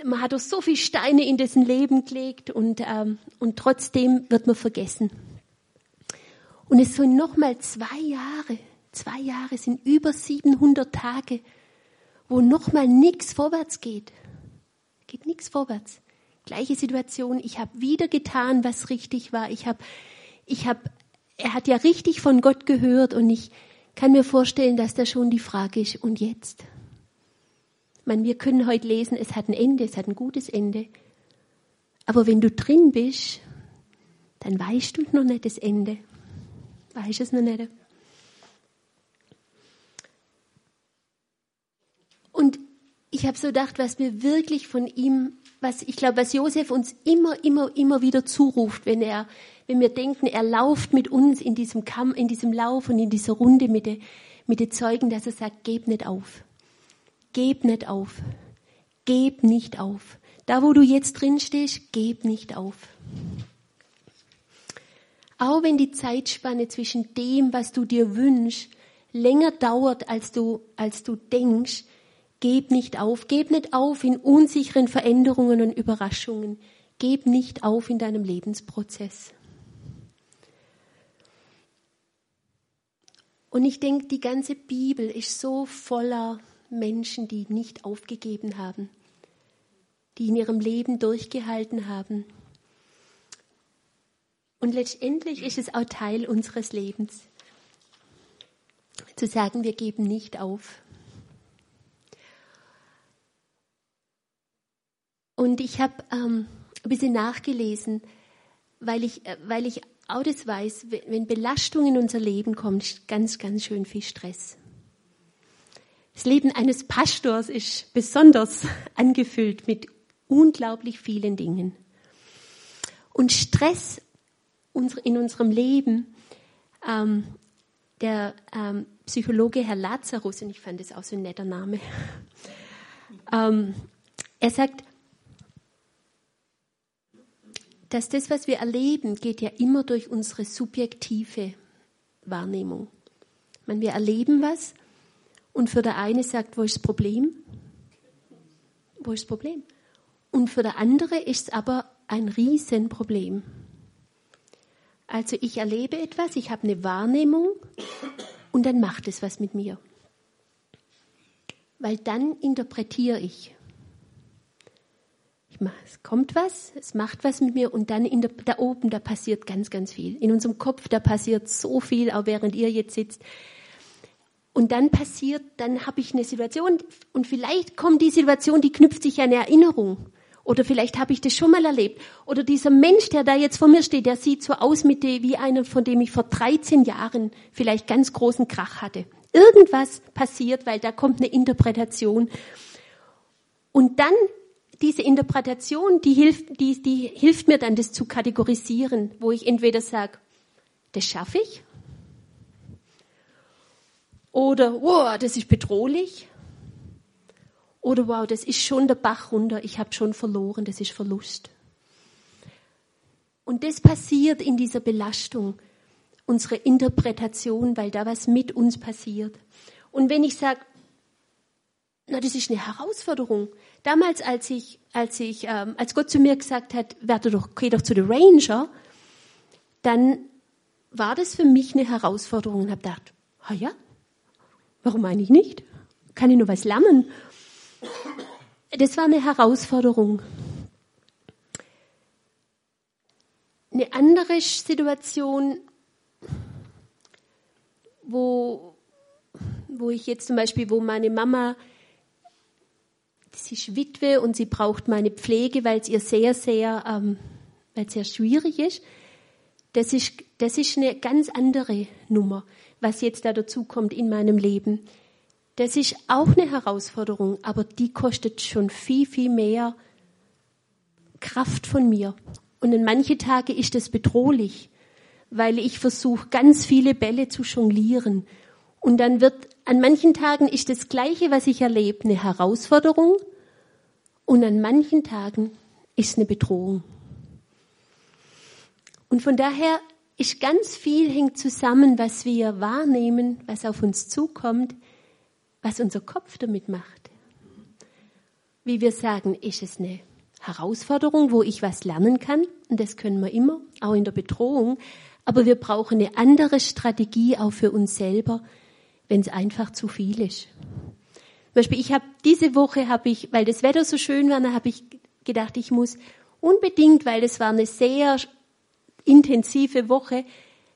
man 0.05 0.21
hat 0.21 0.33
doch 0.33 0.39
so 0.39 0.61
viele 0.61 0.77
Steine 0.77 1.27
in 1.27 1.37
dessen 1.37 1.65
Leben 1.65 2.05
gelegt 2.05 2.51
und, 2.51 2.81
ähm, 2.81 3.19
und 3.39 3.57
trotzdem 3.57 4.27
wird 4.29 4.47
man 4.47 4.57
vergessen. 4.57 5.11
Und 6.69 6.79
es 6.79 6.97
sind 6.97 7.17
nochmal 7.17 7.59
zwei 7.59 7.99
Jahre, 8.01 8.59
zwei 8.93 9.19
Jahre 9.21 9.57
sind 9.57 9.85
über 9.87 10.13
700 10.13 10.93
Tage, 10.95 11.41
wo 12.29 12.41
nochmal 12.41 12.87
nichts 12.87 13.33
vorwärts 13.33 13.81
geht. 13.81 14.13
Geht 15.07 15.27
nichts 15.27 15.49
vorwärts. 15.49 16.01
Gleiche 16.45 16.77
Situation. 16.77 17.41
Ich 17.43 17.59
habe 17.59 17.71
wieder 17.81 18.09
getan, 18.09 18.65
was 18.65 18.91
richtig 18.91 19.33
war. 19.33 19.51
Ich 19.51 19.67
habe, 19.67 19.79
ich 20.45 20.67
habe, 20.67 20.81
er 21.39 21.55
hat 21.55 21.69
ja 21.69 21.77
richtig 21.77 22.21
von 22.21 22.41
Gott 22.41 22.67
gehört 22.67 23.15
und 23.15 23.31
ich 23.31 23.51
kann 23.95 24.13
mir 24.13 24.25
vorstellen, 24.25 24.77
dass 24.77 24.95
da 24.95 25.07
schon 25.07 25.31
die 25.31 25.39
Frage 25.39 25.81
ist, 25.81 25.97
und 25.97 26.21
jetzt? 26.21 26.65
Meine, 28.09 28.25
wir 28.25 28.39
können 28.39 28.67
heute 28.67 28.89
lesen, 28.89 29.19
es 29.19 29.37
hat 29.37 29.49
ein 29.49 29.53
Ende, 29.53 29.85
es 29.85 29.99
hat 29.99 30.09
ein 30.09 30.15
gutes 30.15 30.49
Ende. 30.49 30.87
Aber 32.07 32.27
wenn 32.27 32.41
du 32.41 32.51
drin 32.51 32.91
bist, 32.91 33.41
dann 34.41 34.59
weißt 34.59 34.97
du 34.97 35.03
noch 35.13 35.25
nicht 35.25 35.45
das 35.45 35.59
Ende. 35.59 35.99
Weißt 36.95 37.21
es 37.21 37.33
noch 37.33 37.43
nicht. 37.43 37.69
Und 42.33 42.59
ich 43.11 43.27
habe 43.27 43.37
so 43.37 43.49
gedacht, 43.49 43.79
was 43.79 43.99
wir 43.99 44.23
wirklich 44.23 44.69
von 44.69 44.87
ihm 44.87 45.35
was 45.61 45.83
ich 45.83 45.97
glaube, 45.97 46.17
was 46.17 46.33
Josef 46.33 46.71
uns 46.71 46.97
immer, 47.05 47.45
immer, 47.45 47.77
immer 47.77 48.01
wieder 48.01 48.25
zuruft, 48.25 48.87
wenn 48.87 49.03
er, 49.03 49.27
wenn 49.67 49.81
wir 49.81 49.91
denken, 49.91 50.29
er 50.29 50.45
lauft 50.45 50.95
mit 50.95 51.09
uns 51.09 51.43
in 51.43 51.55
diesem 51.55 51.85
Kamm, 51.85 52.15
in 52.15 52.27
diesem 52.29 52.55
Lauf 52.55 52.89
und 52.89 52.99
in 52.99 53.11
dieser 53.11 53.35
Runde 53.35 53.69
mit 53.69 53.85
den, 53.85 54.01
mit 54.47 54.61
den 54.61 54.71
Zeugen, 54.71 55.11
dass 55.11 55.27
er 55.27 55.33
sagt, 55.33 55.65
geb 55.65 55.89
nicht 55.89 56.07
auf. 56.07 56.43
Geb 57.39 57.63
nicht 57.63 57.89
auf. 57.89 58.17
Geb 59.05 59.45
nicht 59.45 59.79
auf. 59.79 60.19
Da, 60.47 60.61
wo 60.61 60.73
du 60.73 60.83
jetzt 60.83 61.13
drin 61.13 61.39
stehst, 61.39 61.93
geb 61.93 62.25
nicht 62.25 62.57
auf. 62.57 62.75
Auch 65.39 65.63
wenn 65.63 65.79
die 65.79 65.93
Zeitspanne 65.93 66.67
zwischen 66.67 67.15
dem, 67.15 67.53
was 67.53 67.71
du 67.71 67.85
dir 67.85 68.17
wünschst, 68.17 68.73
länger 69.13 69.53
dauert, 69.53 70.09
als 70.09 70.33
du, 70.33 70.63
als 70.75 71.05
du 71.05 71.15
denkst, 71.15 71.85
Geb 72.41 72.73
nicht 72.73 73.01
auf, 73.01 73.29
geb 73.29 73.53
nicht 73.53 73.73
auf 73.73 74.03
in 74.03 74.17
unsicheren 74.17 74.89
Veränderungen 74.89 75.63
und 75.63 75.79
Überraschungen. 75.79 76.59
Geb 76.99 77.27
nicht 77.27 77.63
auf 77.63 77.89
in 77.89 78.01
deinem 78.01 78.25
Lebensprozess. 78.25 79.33
Und 83.49 83.65
ich 83.65 83.79
denke, 83.79 84.09
die 84.09 84.21
ganze 84.21 84.57
Bibel 84.57 85.09
ist 85.09 85.39
so 85.39 85.67
voller 85.67 86.41
Menschen, 86.71 87.29
die 87.29 87.47
nicht 87.49 87.85
aufgegeben 87.85 88.59
haben, 88.59 88.91
die 90.19 90.29
in 90.29 90.37
ihrem 90.37 90.61
Leben 90.61 90.99
durchgehalten 90.99 91.89
haben. 91.89 92.25
Und 94.61 94.75
letztendlich 94.75 95.43
ist 95.43 95.59
es 95.59 95.73
auch 95.73 95.85
Teil 95.85 96.27
unseres 96.27 96.73
Lebens, 96.73 97.23
zu 99.17 99.27
sagen, 99.27 99.65
wir 99.65 99.73
geben 99.73 100.05
nicht 100.05 100.41
auf. 100.41 100.81
Und 105.37 105.61
ich 105.61 105.81
habe 105.81 105.95
ähm, 106.11 106.47
ein 106.83 106.89
bisschen 106.89 107.13
nachgelesen, 107.13 108.03
weil 108.81 109.05
ich, 109.05 109.25
äh, 109.27 109.37
weil 109.47 109.67
ich 109.67 109.83
auch 110.09 110.23
das 110.23 110.47
weiß, 110.47 110.87
wenn 111.07 111.27
Belastung 111.27 111.87
in 111.87 111.99
unser 111.99 112.19
Leben 112.19 112.57
kommt, 112.57 113.07
ganz, 113.07 113.39
ganz 113.39 113.65
schön 113.65 113.85
viel 113.85 114.03
Stress. 114.03 114.57
Das 116.19 116.25
Leben 116.25 116.51
eines 116.51 116.83
Pastors 116.83 117.49
ist 117.49 117.95
besonders 117.95 118.67
angefüllt 118.97 119.69
mit 119.69 119.87
unglaublich 120.27 120.99
vielen 120.99 121.37
Dingen. 121.37 121.77
Und 123.13 123.31
Stress 123.31 124.03
in 125.05 125.17
unserem 125.17 125.53
Leben, 125.53 126.13
ähm, 126.89 127.23
der 128.01 128.35
ähm, 128.53 128.87
Psychologe 129.07 129.63
Herr 129.63 129.77
Lazarus, 129.77 130.43
und 130.43 130.51
ich 130.51 130.59
fand 130.59 130.81
das 130.81 130.91
auch 130.91 131.05
so 131.05 131.15
ein 131.15 131.23
netter 131.23 131.45
Name, 131.45 131.79
ähm, 133.33 133.77
er 134.41 134.51
sagt, 134.51 134.83
dass 137.91 138.09
das, 138.09 138.29
was 138.29 138.49
wir 138.49 138.57
erleben, 138.57 139.15
geht 139.15 139.41
ja 139.41 139.51
immer 139.51 139.85
durch 139.85 140.09
unsere 140.09 140.45
subjektive 140.45 141.55
Wahrnehmung. 142.25 142.89
meine, 143.67 143.81
wir 143.83 143.91
erleben 143.91 144.43
was 144.43 144.75
und 145.59 145.69
für 145.69 145.83
der 145.83 145.97
eine 145.97 146.23
sagt, 146.23 146.57
wo 146.57 146.63
ist 146.63 146.77
das 146.77 146.83
Problem? 146.83 147.35
Wo 149.01 149.11
ist 149.11 149.25
das 149.25 149.27
Problem? 149.27 149.65
Und 150.31 150.51
für 150.51 150.63
der 150.63 150.79
andere 150.79 151.17
ist 151.19 151.49
es 151.49 151.53
aber 151.53 151.91
ein 152.07 152.29
Riesenproblem. 152.29 153.43
Also 155.09 155.37
ich 155.41 155.59
erlebe 155.59 155.99
etwas, 155.99 156.37
ich 156.37 156.51
habe 156.51 156.63
eine 156.63 156.85
Wahrnehmung 156.85 157.57
und 158.53 158.67
dann 158.67 158.79
macht 158.79 159.09
es 159.09 159.21
was 159.21 159.41
mit 159.41 159.57
mir. 159.57 159.81
Weil 161.81 161.97
dann 161.97 162.37
interpretiere 162.37 163.19
ich 163.19 163.57
es 165.85 166.05
kommt 166.05 166.37
was, 166.37 166.73
es 166.77 166.95
macht 166.95 167.25
was 167.25 167.41
mit 167.41 167.55
mir 167.55 167.75
und 167.75 167.91
dann 167.91 168.05
der, 168.05 168.31
da 168.45 168.59
oben, 168.59 168.91
da 168.91 169.01
passiert 169.01 169.45
ganz, 169.45 169.71
ganz 169.71 169.93
viel. 169.93 170.17
In 170.23 170.31
unserem 170.31 170.57
Kopf, 170.57 170.87
da 170.87 171.01
passiert 171.01 171.49
so 171.49 171.81
viel, 171.81 172.13
auch 172.13 172.27
während 172.27 172.55
ihr 172.55 172.71
jetzt 172.71 172.95
sitzt. 172.95 173.23
Und 174.59 174.73
dann 174.73 174.91
passiert, 174.91 175.43
dann 175.59 175.87
habe 175.87 176.01
ich 176.01 176.15
eine 176.15 176.25
Situation 176.25 176.79
und 177.13 177.29
vielleicht 177.29 177.77
kommt 177.77 178.03
die 178.03 178.11
Situation, 178.11 178.61
die 178.61 178.73
knüpft 178.73 179.05
sich 179.05 179.21
an 179.21 179.27
eine 179.27 179.37
Erinnerung. 179.37 180.07
Oder 180.43 180.65
vielleicht 180.65 180.99
habe 180.99 181.13
ich 181.13 181.21
das 181.21 181.37
schon 181.37 181.53
mal 181.53 181.65
erlebt. 181.65 182.03
Oder 182.27 182.43
dieser 182.43 182.71
Mensch, 182.71 183.09
der 183.09 183.23
da 183.23 183.37
jetzt 183.37 183.59
vor 183.59 183.69
mir 183.69 183.85
steht, 183.85 184.07
der 184.07 184.17
sieht 184.17 184.43
so 184.43 184.55
aus 184.55 184.83
mit 184.83 185.05
dem, 185.05 185.23
wie 185.23 185.37
einer, 185.37 185.65
von 185.65 185.85
dem 185.85 186.01
ich 186.01 186.11
vor 186.11 186.25
13 186.25 186.83
Jahren 186.83 187.31
vielleicht 187.53 187.87
ganz 187.87 188.13
großen 188.13 188.49
Krach 188.49 188.83
hatte. 188.83 189.05
Irgendwas 189.33 190.01
passiert, 190.13 190.67
weil 190.67 190.81
da 190.81 190.91
kommt 190.91 191.21
eine 191.21 191.29
Interpretation. 191.29 192.29
Und 193.71 194.01
dann 194.01 194.15
diese 194.83 195.03
Interpretation, 195.03 196.01
die 196.01 196.15
hilft, 196.15 196.59
die, 196.59 196.83
die 196.83 197.13
hilft 197.15 197.47
mir 197.47 197.59
dann, 197.59 197.77
das 197.77 197.93
zu 197.93 198.07
kategorisieren, 198.07 199.13
wo 199.21 199.31
ich 199.31 199.47
entweder 199.47 199.81
sage, 199.81 200.19
das 200.91 201.05
schaffe 201.05 201.39
ich, 201.39 201.63
oder 204.39 204.81
wow, 204.81 205.19
das 205.19 205.37
ist 205.37 205.49
bedrohlich, 205.49 206.29
oder 207.81 208.07
wow, 208.07 208.25
das 208.25 208.45
ist 208.45 208.61
schon 208.61 208.87
der 208.87 208.95
Bach 208.95 209.33
runter, 209.33 209.65
ich 209.65 209.81
habe 209.81 209.93
schon 209.93 210.15
verloren, 210.15 210.65
das 210.65 210.81
ist 210.81 210.93
Verlust. 210.93 211.51
Und 213.45 213.65
das 213.65 213.81
passiert 213.81 214.41
in 214.41 214.57
dieser 214.57 214.79
Belastung, 214.79 215.59
unsere 216.25 216.55
Interpretation, 216.55 217.77
weil 217.77 217.91
da 217.91 218.07
was 218.07 218.29
mit 218.29 218.53
uns 218.53 218.79
passiert. 218.79 219.37
Und 219.91 220.09
wenn 220.09 220.23
ich 220.23 220.37
sage, 220.37 220.61
na, 222.07 222.21
das 222.21 222.37
ist 222.37 222.49
eine 222.49 222.65
Herausforderung. 222.65 223.49
Damals, 223.83 224.23
als 224.23 224.51
ich, 224.51 224.79
als 224.93 225.19
ich, 225.19 225.47
ähm, 225.49 225.75
als 225.79 225.97
Gott 225.97 226.11
zu 226.11 226.21
mir 226.21 226.37
gesagt 226.37 226.75
hat, 226.75 226.95
werde 227.01 227.33
doch, 227.33 227.57
geh 227.57 227.71
doch 227.71 227.83
zu 227.83 227.93
den 227.93 228.07
Ranger, 228.07 228.69
dann 229.83 230.21
war 230.93 231.17
das 231.17 231.35
für 231.35 231.45
mich 231.45 231.75
eine 231.75 231.89
Herausforderung 231.89 232.63
und 232.63 232.71
habe 232.71 232.83
gedacht, 232.83 233.13
ah 233.41 233.55
ja, 233.55 233.73
warum 234.89 235.05
eigentlich 235.05 235.29
nicht? 235.29 235.65
Kann 236.15 236.31
ich 236.31 236.39
nur 236.39 236.49
was 236.49 236.65
lernen? 236.65 237.11
Das 238.71 238.97
war 238.97 239.05
eine 239.05 239.23
Herausforderung. 239.23 240.23
Eine 243.71 243.93
andere 243.93 244.41
Situation, 244.41 245.59
wo, 248.03 248.77
wo 249.69 249.91
ich 249.91 250.07
jetzt 250.07 250.27
zum 250.27 250.37
Beispiel, 250.37 250.71
wo 250.71 250.81
meine 250.81 251.11
Mama 251.11 251.55
sie 253.35 253.55
ist 253.55 253.77
Witwe 253.77 254.23
und 254.23 254.37
sie 254.37 254.47
braucht 254.47 254.89
meine 254.89 255.11
Pflege, 255.11 255.65
weil 255.65 255.81
es 255.81 255.89
ihr 255.89 256.01
sehr, 256.01 256.33
sehr, 256.33 256.83
ähm, 256.89 257.19
weil 257.75 257.85
es 257.87 257.93
sehr 257.93 258.05
schwierig 258.05 258.59
ist. 258.59 258.83
Das 259.75 259.93
ist, 259.93 260.15
das 260.39 260.57
ist 260.57 260.79
eine 260.79 260.99
ganz 260.99 261.29
andere 261.29 261.87
Nummer, 262.09 262.45
was 262.81 263.01
jetzt 263.01 263.25
da 263.25 263.33
dazu 263.33 263.65
kommt 263.65 263.93
in 263.93 264.09
meinem 264.09 264.39
Leben. 264.39 264.81
Das 265.57 265.77
ist 265.77 265.97
auch 266.07 266.29
eine 266.37 266.51
Herausforderung, 266.51 267.39
aber 267.43 267.65
die 267.65 267.93
kostet 267.93 268.41
schon 268.41 268.71
viel, 268.71 269.07
viel 269.07 269.29
mehr 269.29 269.75
Kraft 271.21 271.67
von 271.67 271.89
mir. 271.89 272.15
Und 272.61 272.73
in 272.73 272.85
manche 272.85 273.19
Tage 273.19 273.53
ist 273.53 273.75
das 273.75 273.89
bedrohlich, 273.89 274.71
weil 275.31 275.59
ich 275.59 275.79
versuche, 275.79 276.29
ganz 276.29 276.65
viele 276.65 276.95
Bälle 276.95 277.29
zu 277.29 277.43
jonglieren. 277.43 278.27
Und 278.81 278.99
dann 278.99 279.21
wird, 279.21 279.49
an 279.65 279.81
manchen 279.81 280.15
Tagen 280.15 280.49
ist 280.49 280.69
das 280.69 280.89
Gleiche, 280.89 281.31
was 281.31 281.47
ich 281.47 281.61
erlebe, 281.61 282.05
eine 282.05 282.23
Herausforderung 282.23 283.17
und 284.25 284.45
an 284.45 284.61
manchen 284.61 285.03
Tagen 285.03 285.53
ist 285.97 286.17
eine 286.17 286.27
Bedrohung. 286.27 286.85
Und 289.09 289.23
von 289.23 289.37
daher 289.37 289.81
ist 290.19 290.41
ganz 290.41 290.77
viel 290.77 291.11
hängt 291.11 291.39
zusammen, 291.39 291.97
was 291.97 292.25
wir 292.25 292.61
wahrnehmen, 292.61 293.39
was 293.47 293.65
auf 293.65 293.83
uns 293.83 294.09
zukommt, 294.09 294.75
was 295.63 295.79
unser 295.79 296.01
Kopf 296.01 296.39
damit 296.39 296.69
macht. 296.69 297.11
Wie 298.65 298.81
wir 298.81 298.93
sagen, 298.93 299.35
ist 299.35 299.63
es 299.63 299.79
eine 299.79 300.01
Herausforderung, 300.41 301.31
wo 301.31 301.43
ich 301.43 301.63
was 301.63 301.85
lernen 301.85 302.19
kann, 302.19 302.45
und 302.69 302.81
das 302.81 302.97
können 302.97 303.21
wir 303.21 303.33
immer, 303.33 303.61
auch 303.81 303.95
in 303.95 304.05
der 304.05 304.13
Bedrohung, 304.13 304.79
aber 305.25 305.47
wir 305.47 305.55
brauchen 305.55 306.01
eine 306.01 306.17
andere 306.17 306.59
Strategie 306.59 307.39
auch 307.39 307.53
für 307.53 307.71
uns 307.71 307.97
selber, 307.97 308.43
wenn 309.09 309.21
es 309.21 309.29
einfach 309.29 309.71
zu 309.71 309.87
viel 309.87 310.21
ist. 310.21 310.43
Zum 310.43 311.55
Beispiel, 311.55 311.81
ich 311.81 311.93
habe 311.93 312.05
diese 312.25 312.55
Woche 312.55 312.89
habe 312.89 313.09
ich, 313.09 313.33
weil 313.33 313.45
das 313.45 313.63
Wetter 313.63 313.85
so 313.85 313.97
schön 313.97 314.31
war, 314.31 314.43
habe 314.53 314.69
ich 314.69 314.85
gedacht, 315.25 315.57
ich 315.57 315.71
muss 315.71 315.97
unbedingt, 316.41 317.07
weil 317.07 317.21
das 317.21 317.41
war 317.41 317.51
eine 317.51 317.67
sehr 317.67 318.17
intensive 319.05 319.89
Woche, 319.89 320.25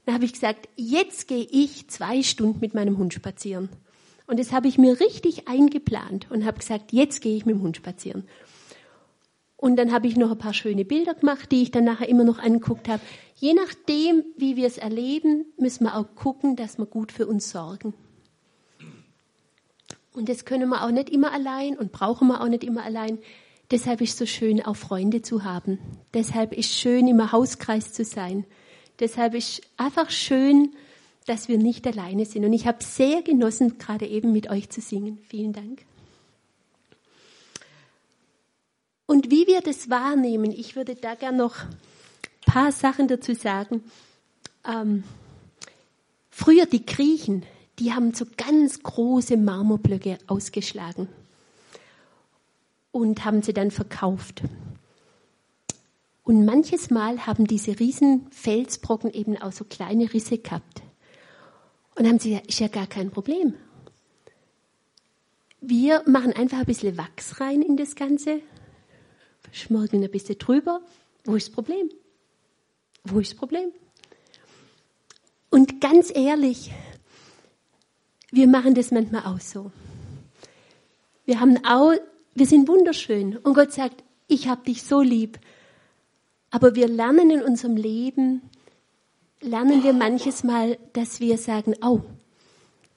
da 0.07 0.15
habe 0.15 0.25
ich 0.25 0.33
gesagt, 0.33 0.69
jetzt 0.77 1.29
gehe 1.29 1.47
ich 1.51 1.89
zwei 1.89 2.23
Stunden 2.23 2.61
mit 2.61 2.75
meinem 2.75 2.99
Hund 2.99 3.15
spazieren. 3.15 3.69
Und 4.27 4.39
das 4.39 4.53
habe 4.53 4.69
ich 4.69 4.79
mir 4.79 4.99
richtig 5.01 5.49
eingeplant 5.49 6.31
und 6.31 6.45
habe 6.45 6.59
gesagt, 6.59 6.93
jetzt 6.93 7.21
gehe 7.21 7.37
ich 7.37 7.47
mit 7.47 7.57
dem 7.57 7.63
Hund 7.63 7.77
spazieren. 7.77 8.25
Und 9.57 9.77
dann 9.77 9.93
habe 9.93 10.09
ich 10.09 10.17
noch 10.17 10.33
ein 10.33 10.39
paar 10.39 10.55
schöne 10.55 10.85
Bilder 10.85 11.15
gemacht, 11.15 11.53
die 11.53 11.63
ich 11.63 11.71
dann 11.71 11.85
nachher 11.85 12.09
immer 12.09 12.25
noch 12.25 12.41
angeguckt 12.41 12.89
habe. 12.89 13.01
Je 13.37 13.55
nachdem, 13.55 14.25
wie 14.37 14.57
wir 14.57 14.67
es 14.67 14.77
erleben, 14.77 15.47
müssen 15.57 15.85
wir 15.85 15.97
auch 15.97 16.17
gucken, 16.17 16.57
dass 16.57 16.79
wir 16.79 16.87
gut 16.87 17.13
für 17.13 17.29
uns 17.29 17.51
sorgen. 17.51 17.95
Und 20.15 20.29
das 20.29 20.45
können 20.45 20.69
wir 20.69 20.83
auch 20.83 20.91
nicht 20.91 21.11
immer 21.11 21.33
allein 21.33 21.79
und 21.79 21.93
brauchen 21.93 22.27
wir 22.29 22.41
auch 22.41 22.49
nicht 22.49 22.65
immer 22.65 22.83
allein. 22.83 23.19
Deshalb 23.73 24.03
ist 24.03 24.13
es 24.13 24.19
so 24.19 24.27
schön, 24.27 24.63
auch 24.63 24.77
Freunde 24.77 25.23
zu 25.23 25.45
haben. 25.45 25.79
Deshalb 26.13 26.53
ist 26.53 26.71
es 26.71 26.79
schön, 26.79 27.09
im 27.09 27.33
Hauskreis 27.33 27.95
zu 27.95 28.05
sein. 28.05 28.45
Deshalb 29.01 29.33
ist 29.33 29.63
einfach 29.79 30.11
schön, 30.11 30.75
dass 31.25 31.49
wir 31.49 31.57
nicht 31.57 31.87
alleine 31.87 32.27
sind. 32.27 32.45
Und 32.45 32.53
ich 32.53 32.67
habe 32.67 32.85
sehr 32.85 33.23
genossen, 33.23 33.79
gerade 33.79 34.07
eben 34.07 34.31
mit 34.31 34.51
euch 34.51 34.69
zu 34.69 34.83
singen. 34.83 35.19
Vielen 35.27 35.55
Dank. 35.55 35.87
Und 39.07 39.31
wie 39.31 39.47
wir 39.47 39.63
das 39.63 39.89
wahrnehmen, 39.89 40.51
ich 40.51 40.77
würde 40.77 40.95
da 40.95 41.15
gerne 41.15 41.39
noch 41.39 41.63
ein 41.63 42.53
paar 42.53 42.73
Sachen 42.73 43.09
dazu 43.09 43.35
sagen. 43.35 43.83
Ähm, 44.69 45.03
früher 46.29 46.67
die 46.67 46.85
Griechen, 46.85 47.47
die 47.79 47.95
haben 47.95 48.13
so 48.13 48.27
ganz 48.37 48.83
große 48.83 49.39
Marmorblöcke 49.39 50.19
ausgeschlagen 50.27 51.09
und 52.93 53.25
haben 53.25 53.43
sie 53.43 53.53
dann 53.53 53.71
verkauft. 53.71 54.43
Und 56.23 56.45
manches 56.45 56.91
Mal 56.91 57.27
haben 57.27 57.47
diese 57.47 57.81
riesen 57.81 58.31
Felsbrocken 58.31 59.13
eben 59.13 59.37
auch 59.37 59.53
so 59.53 59.65
kleine 59.65 60.13
Risse 60.13 60.39
gehabt. 60.39 60.83
Und 61.97 62.07
haben 62.07 62.21
sie 62.21 62.31
gesagt, 62.31 62.49
ist 62.49 62.61
ja 62.61 62.69
gar 62.69 62.87
kein 62.87 63.11
Problem. 63.11 63.55
Wir 65.61 66.03
machen 66.07 66.33
einfach 66.33 66.59
ein 66.59 66.67
bisschen 66.67 66.97
Wachs 66.97 67.41
rein 67.41 67.63
in 67.63 67.77
das 67.77 67.95
Ganze, 67.95 68.41
schmorgeln 69.51 70.03
ein 70.03 70.11
bisschen 70.11 70.39
drüber. 70.39 70.81
Wo 71.25 71.35
ist 71.35 71.49
das 71.49 71.55
Problem? 71.55 71.91
Wo 73.05 73.19
ist 73.19 73.33
das 73.33 73.39
Problem? 73.39 73.71
Und 75.51 75.81
ganz 75.81 76.11
ehrlich, 76.15 76.73
wir 78.31 78.49
machen 78.49 78.75
das 78.75 78.91
manchmal 78.91 79.27
auch 79.27 79.41
so. 79.41 79.71
Wir 81.27 81.39
haben 81.39 81.65
auch, 81.65 81.93
wir 82.35 82.47
sind 82.47 82.69
wunderschön 82.69 83.37
und 83.37 83.55
Gott 83.55 83.73
sagt, 83.73 84.03
ich 84.29 84.49
habe 84.49 84.65
dich 84.65 84.83
so 84.83 85.01
lieb. 85.01 85.39
Aber 86.51 86.75
wir 86.75 86.89
lernen 86.89 87.31
in 87.31 87.43
unserem 87.43 87.77
Leben, 87.77 88.43
lernen 89.41 89.83
wir 89.83 89.93
manches 89.93 90.45
Mal, 90.45 90.79
dass 90.93 91.21
wir 91.21 91.39
sagen, 91.39 91.75
oh, 91.83 92.01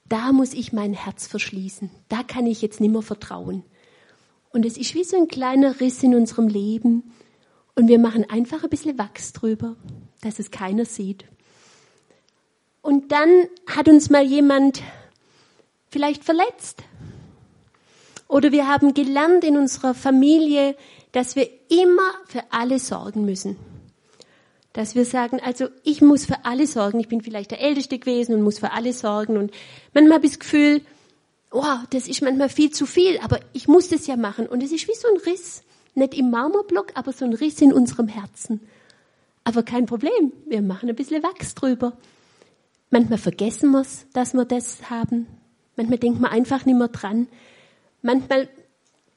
da 0.08 0.32
muss 0.32 0.54
ich 0.54 0.72
mein 0.72 0.92
Herz 0.92 1.26
verschließen. 1.26 1.90
Da 2.08 2.22
kann 2.22 2.46
ich 2.46 2.62
jetzt 2.62 2.80
nicht 2.80 2.92
mehr 2.92 3.02
vertrauen. 3.02 3.64
Und 4.50 4.64
es 4.64 4.76
ist 4.76 4.94
wie 4.94 5.04
so 5.04 5.16
ein 5.16 5.28
kleiner 5.28 5.80
Riss 5.80 6.02
in 6.02 6.14
unserem 6.14 6.48
Leben. 6.48 7.12
Und 7.74 7.88
wir 7.88 7.98
machen 7.98 8.28
einfach 8.30 8.62
ein 8.64 8.70
bisschen 8.70 8.98
Wachs 8.98 9.32
drüber, 9.32 9.76
dass 10.22 10.38
es 10.38 10.50
keiner 10.50 10.84
sieht. 10.84 11.24
Und 12.80 13.10
dann 13.12 13.28
hat 13.66 13.88
uns 13.88 14.10
mal 14.10 14.24
jemand 14.24 14.82
vielleicht 15.88 16.24
verletzt. 16.24 16.84
Oder 18.28 18.52
wir 18.52 18.66
haben 18.66 18.94
gelernt 18.94 19.44
in 19.44 19.56
unserer 19.56 19.94
Familie, 19.94 20.76
dass 21.12 21.36
wir 21.36 21.48
immer 21.68 22.12
für 22.26 22.42
alle 22.50 22.78
sorgen 22.78 23.24
müssen. 23.24 23.56
Dass 24.72 24.94
wir 24.94 25.04
sagen, 25.04 25.40
also 25.42 25.68
ich 25.84 26.02
muss 26.02 26.26
für 26.26 26.44
alle 26.44 26.66
sorgen. 26.66 27.00
Ich 27.00 27.08
bin 27.08 27.22
vielleicht 27.22 27.50
der 27.50 27.60
Älteste 27.60 27.98
gewesen 27.98 28.34
und 28.34 28.42
muss 28.42 28.58
für 28.58 28.72
alle 28.72 28.92
sorgen. 28.92 29.38
Und 29.38 29.52
manchmal 29.94 30.16
habe 30.16 30.26
ich 30.26 30.32
das 30.32 30.40
Gefühl, 30.40 30.82
oh, 31.50 31.78
das 31.90 32.08
ist 32.08 32.22
manchmal 32.22 32.48
viel 32.48 32.70
zu 32.70 32.84
viel, 32.84 33.18
aber 33.22 33.40
ich 33.52 33.68
muss 33.68 33.88
das 33.88 34.06
ja 34.06 34.16
machen. 34.16 34.46
Und 34.46 34.62
es 34.62 34.72
ist 34.72 34.88
wie 34.88 34.94
so 34.94 35.08
ein 35.08 35.20
Riss. 35.20 35.62
Nicht 35.94 36.14
im 36.14 36.30
Marmorblock, 36.30 36.92
aber 36.94 37.12
so 37.12 37.24
ein 37.24 37.32
Riss 37.32 37.62
in 37.62 37.72
unserem 37.72 38.08
Herzen. 38.08 38.60
Aber 39.44 39.62
kein 39.62 39.86
Problem. 39.86 40.32
Wir 40.46 40.60
machen 40.60 40.88
ein 40.88 40.96
bisschen 40.96 41.22
Wachs 41.22 41.54
drüber. 41.54 41.96
Manchmal 42.90 43.18
vergessen 43.18 43.70
wir 43.70 43.86
dass 44.12 44.34
wir 44.34 44.44
das 44.44 44.90
haben. 44.90 45.26
Manchmal 45.76 45.98
denkt 45.98 46.20
man 46.20 46.30
einfach 46.30 46.66
nicht 46.66 46.76
mehr 46.76 46.88
dran. 46.88 47.28
Manchmal 48.06 48.48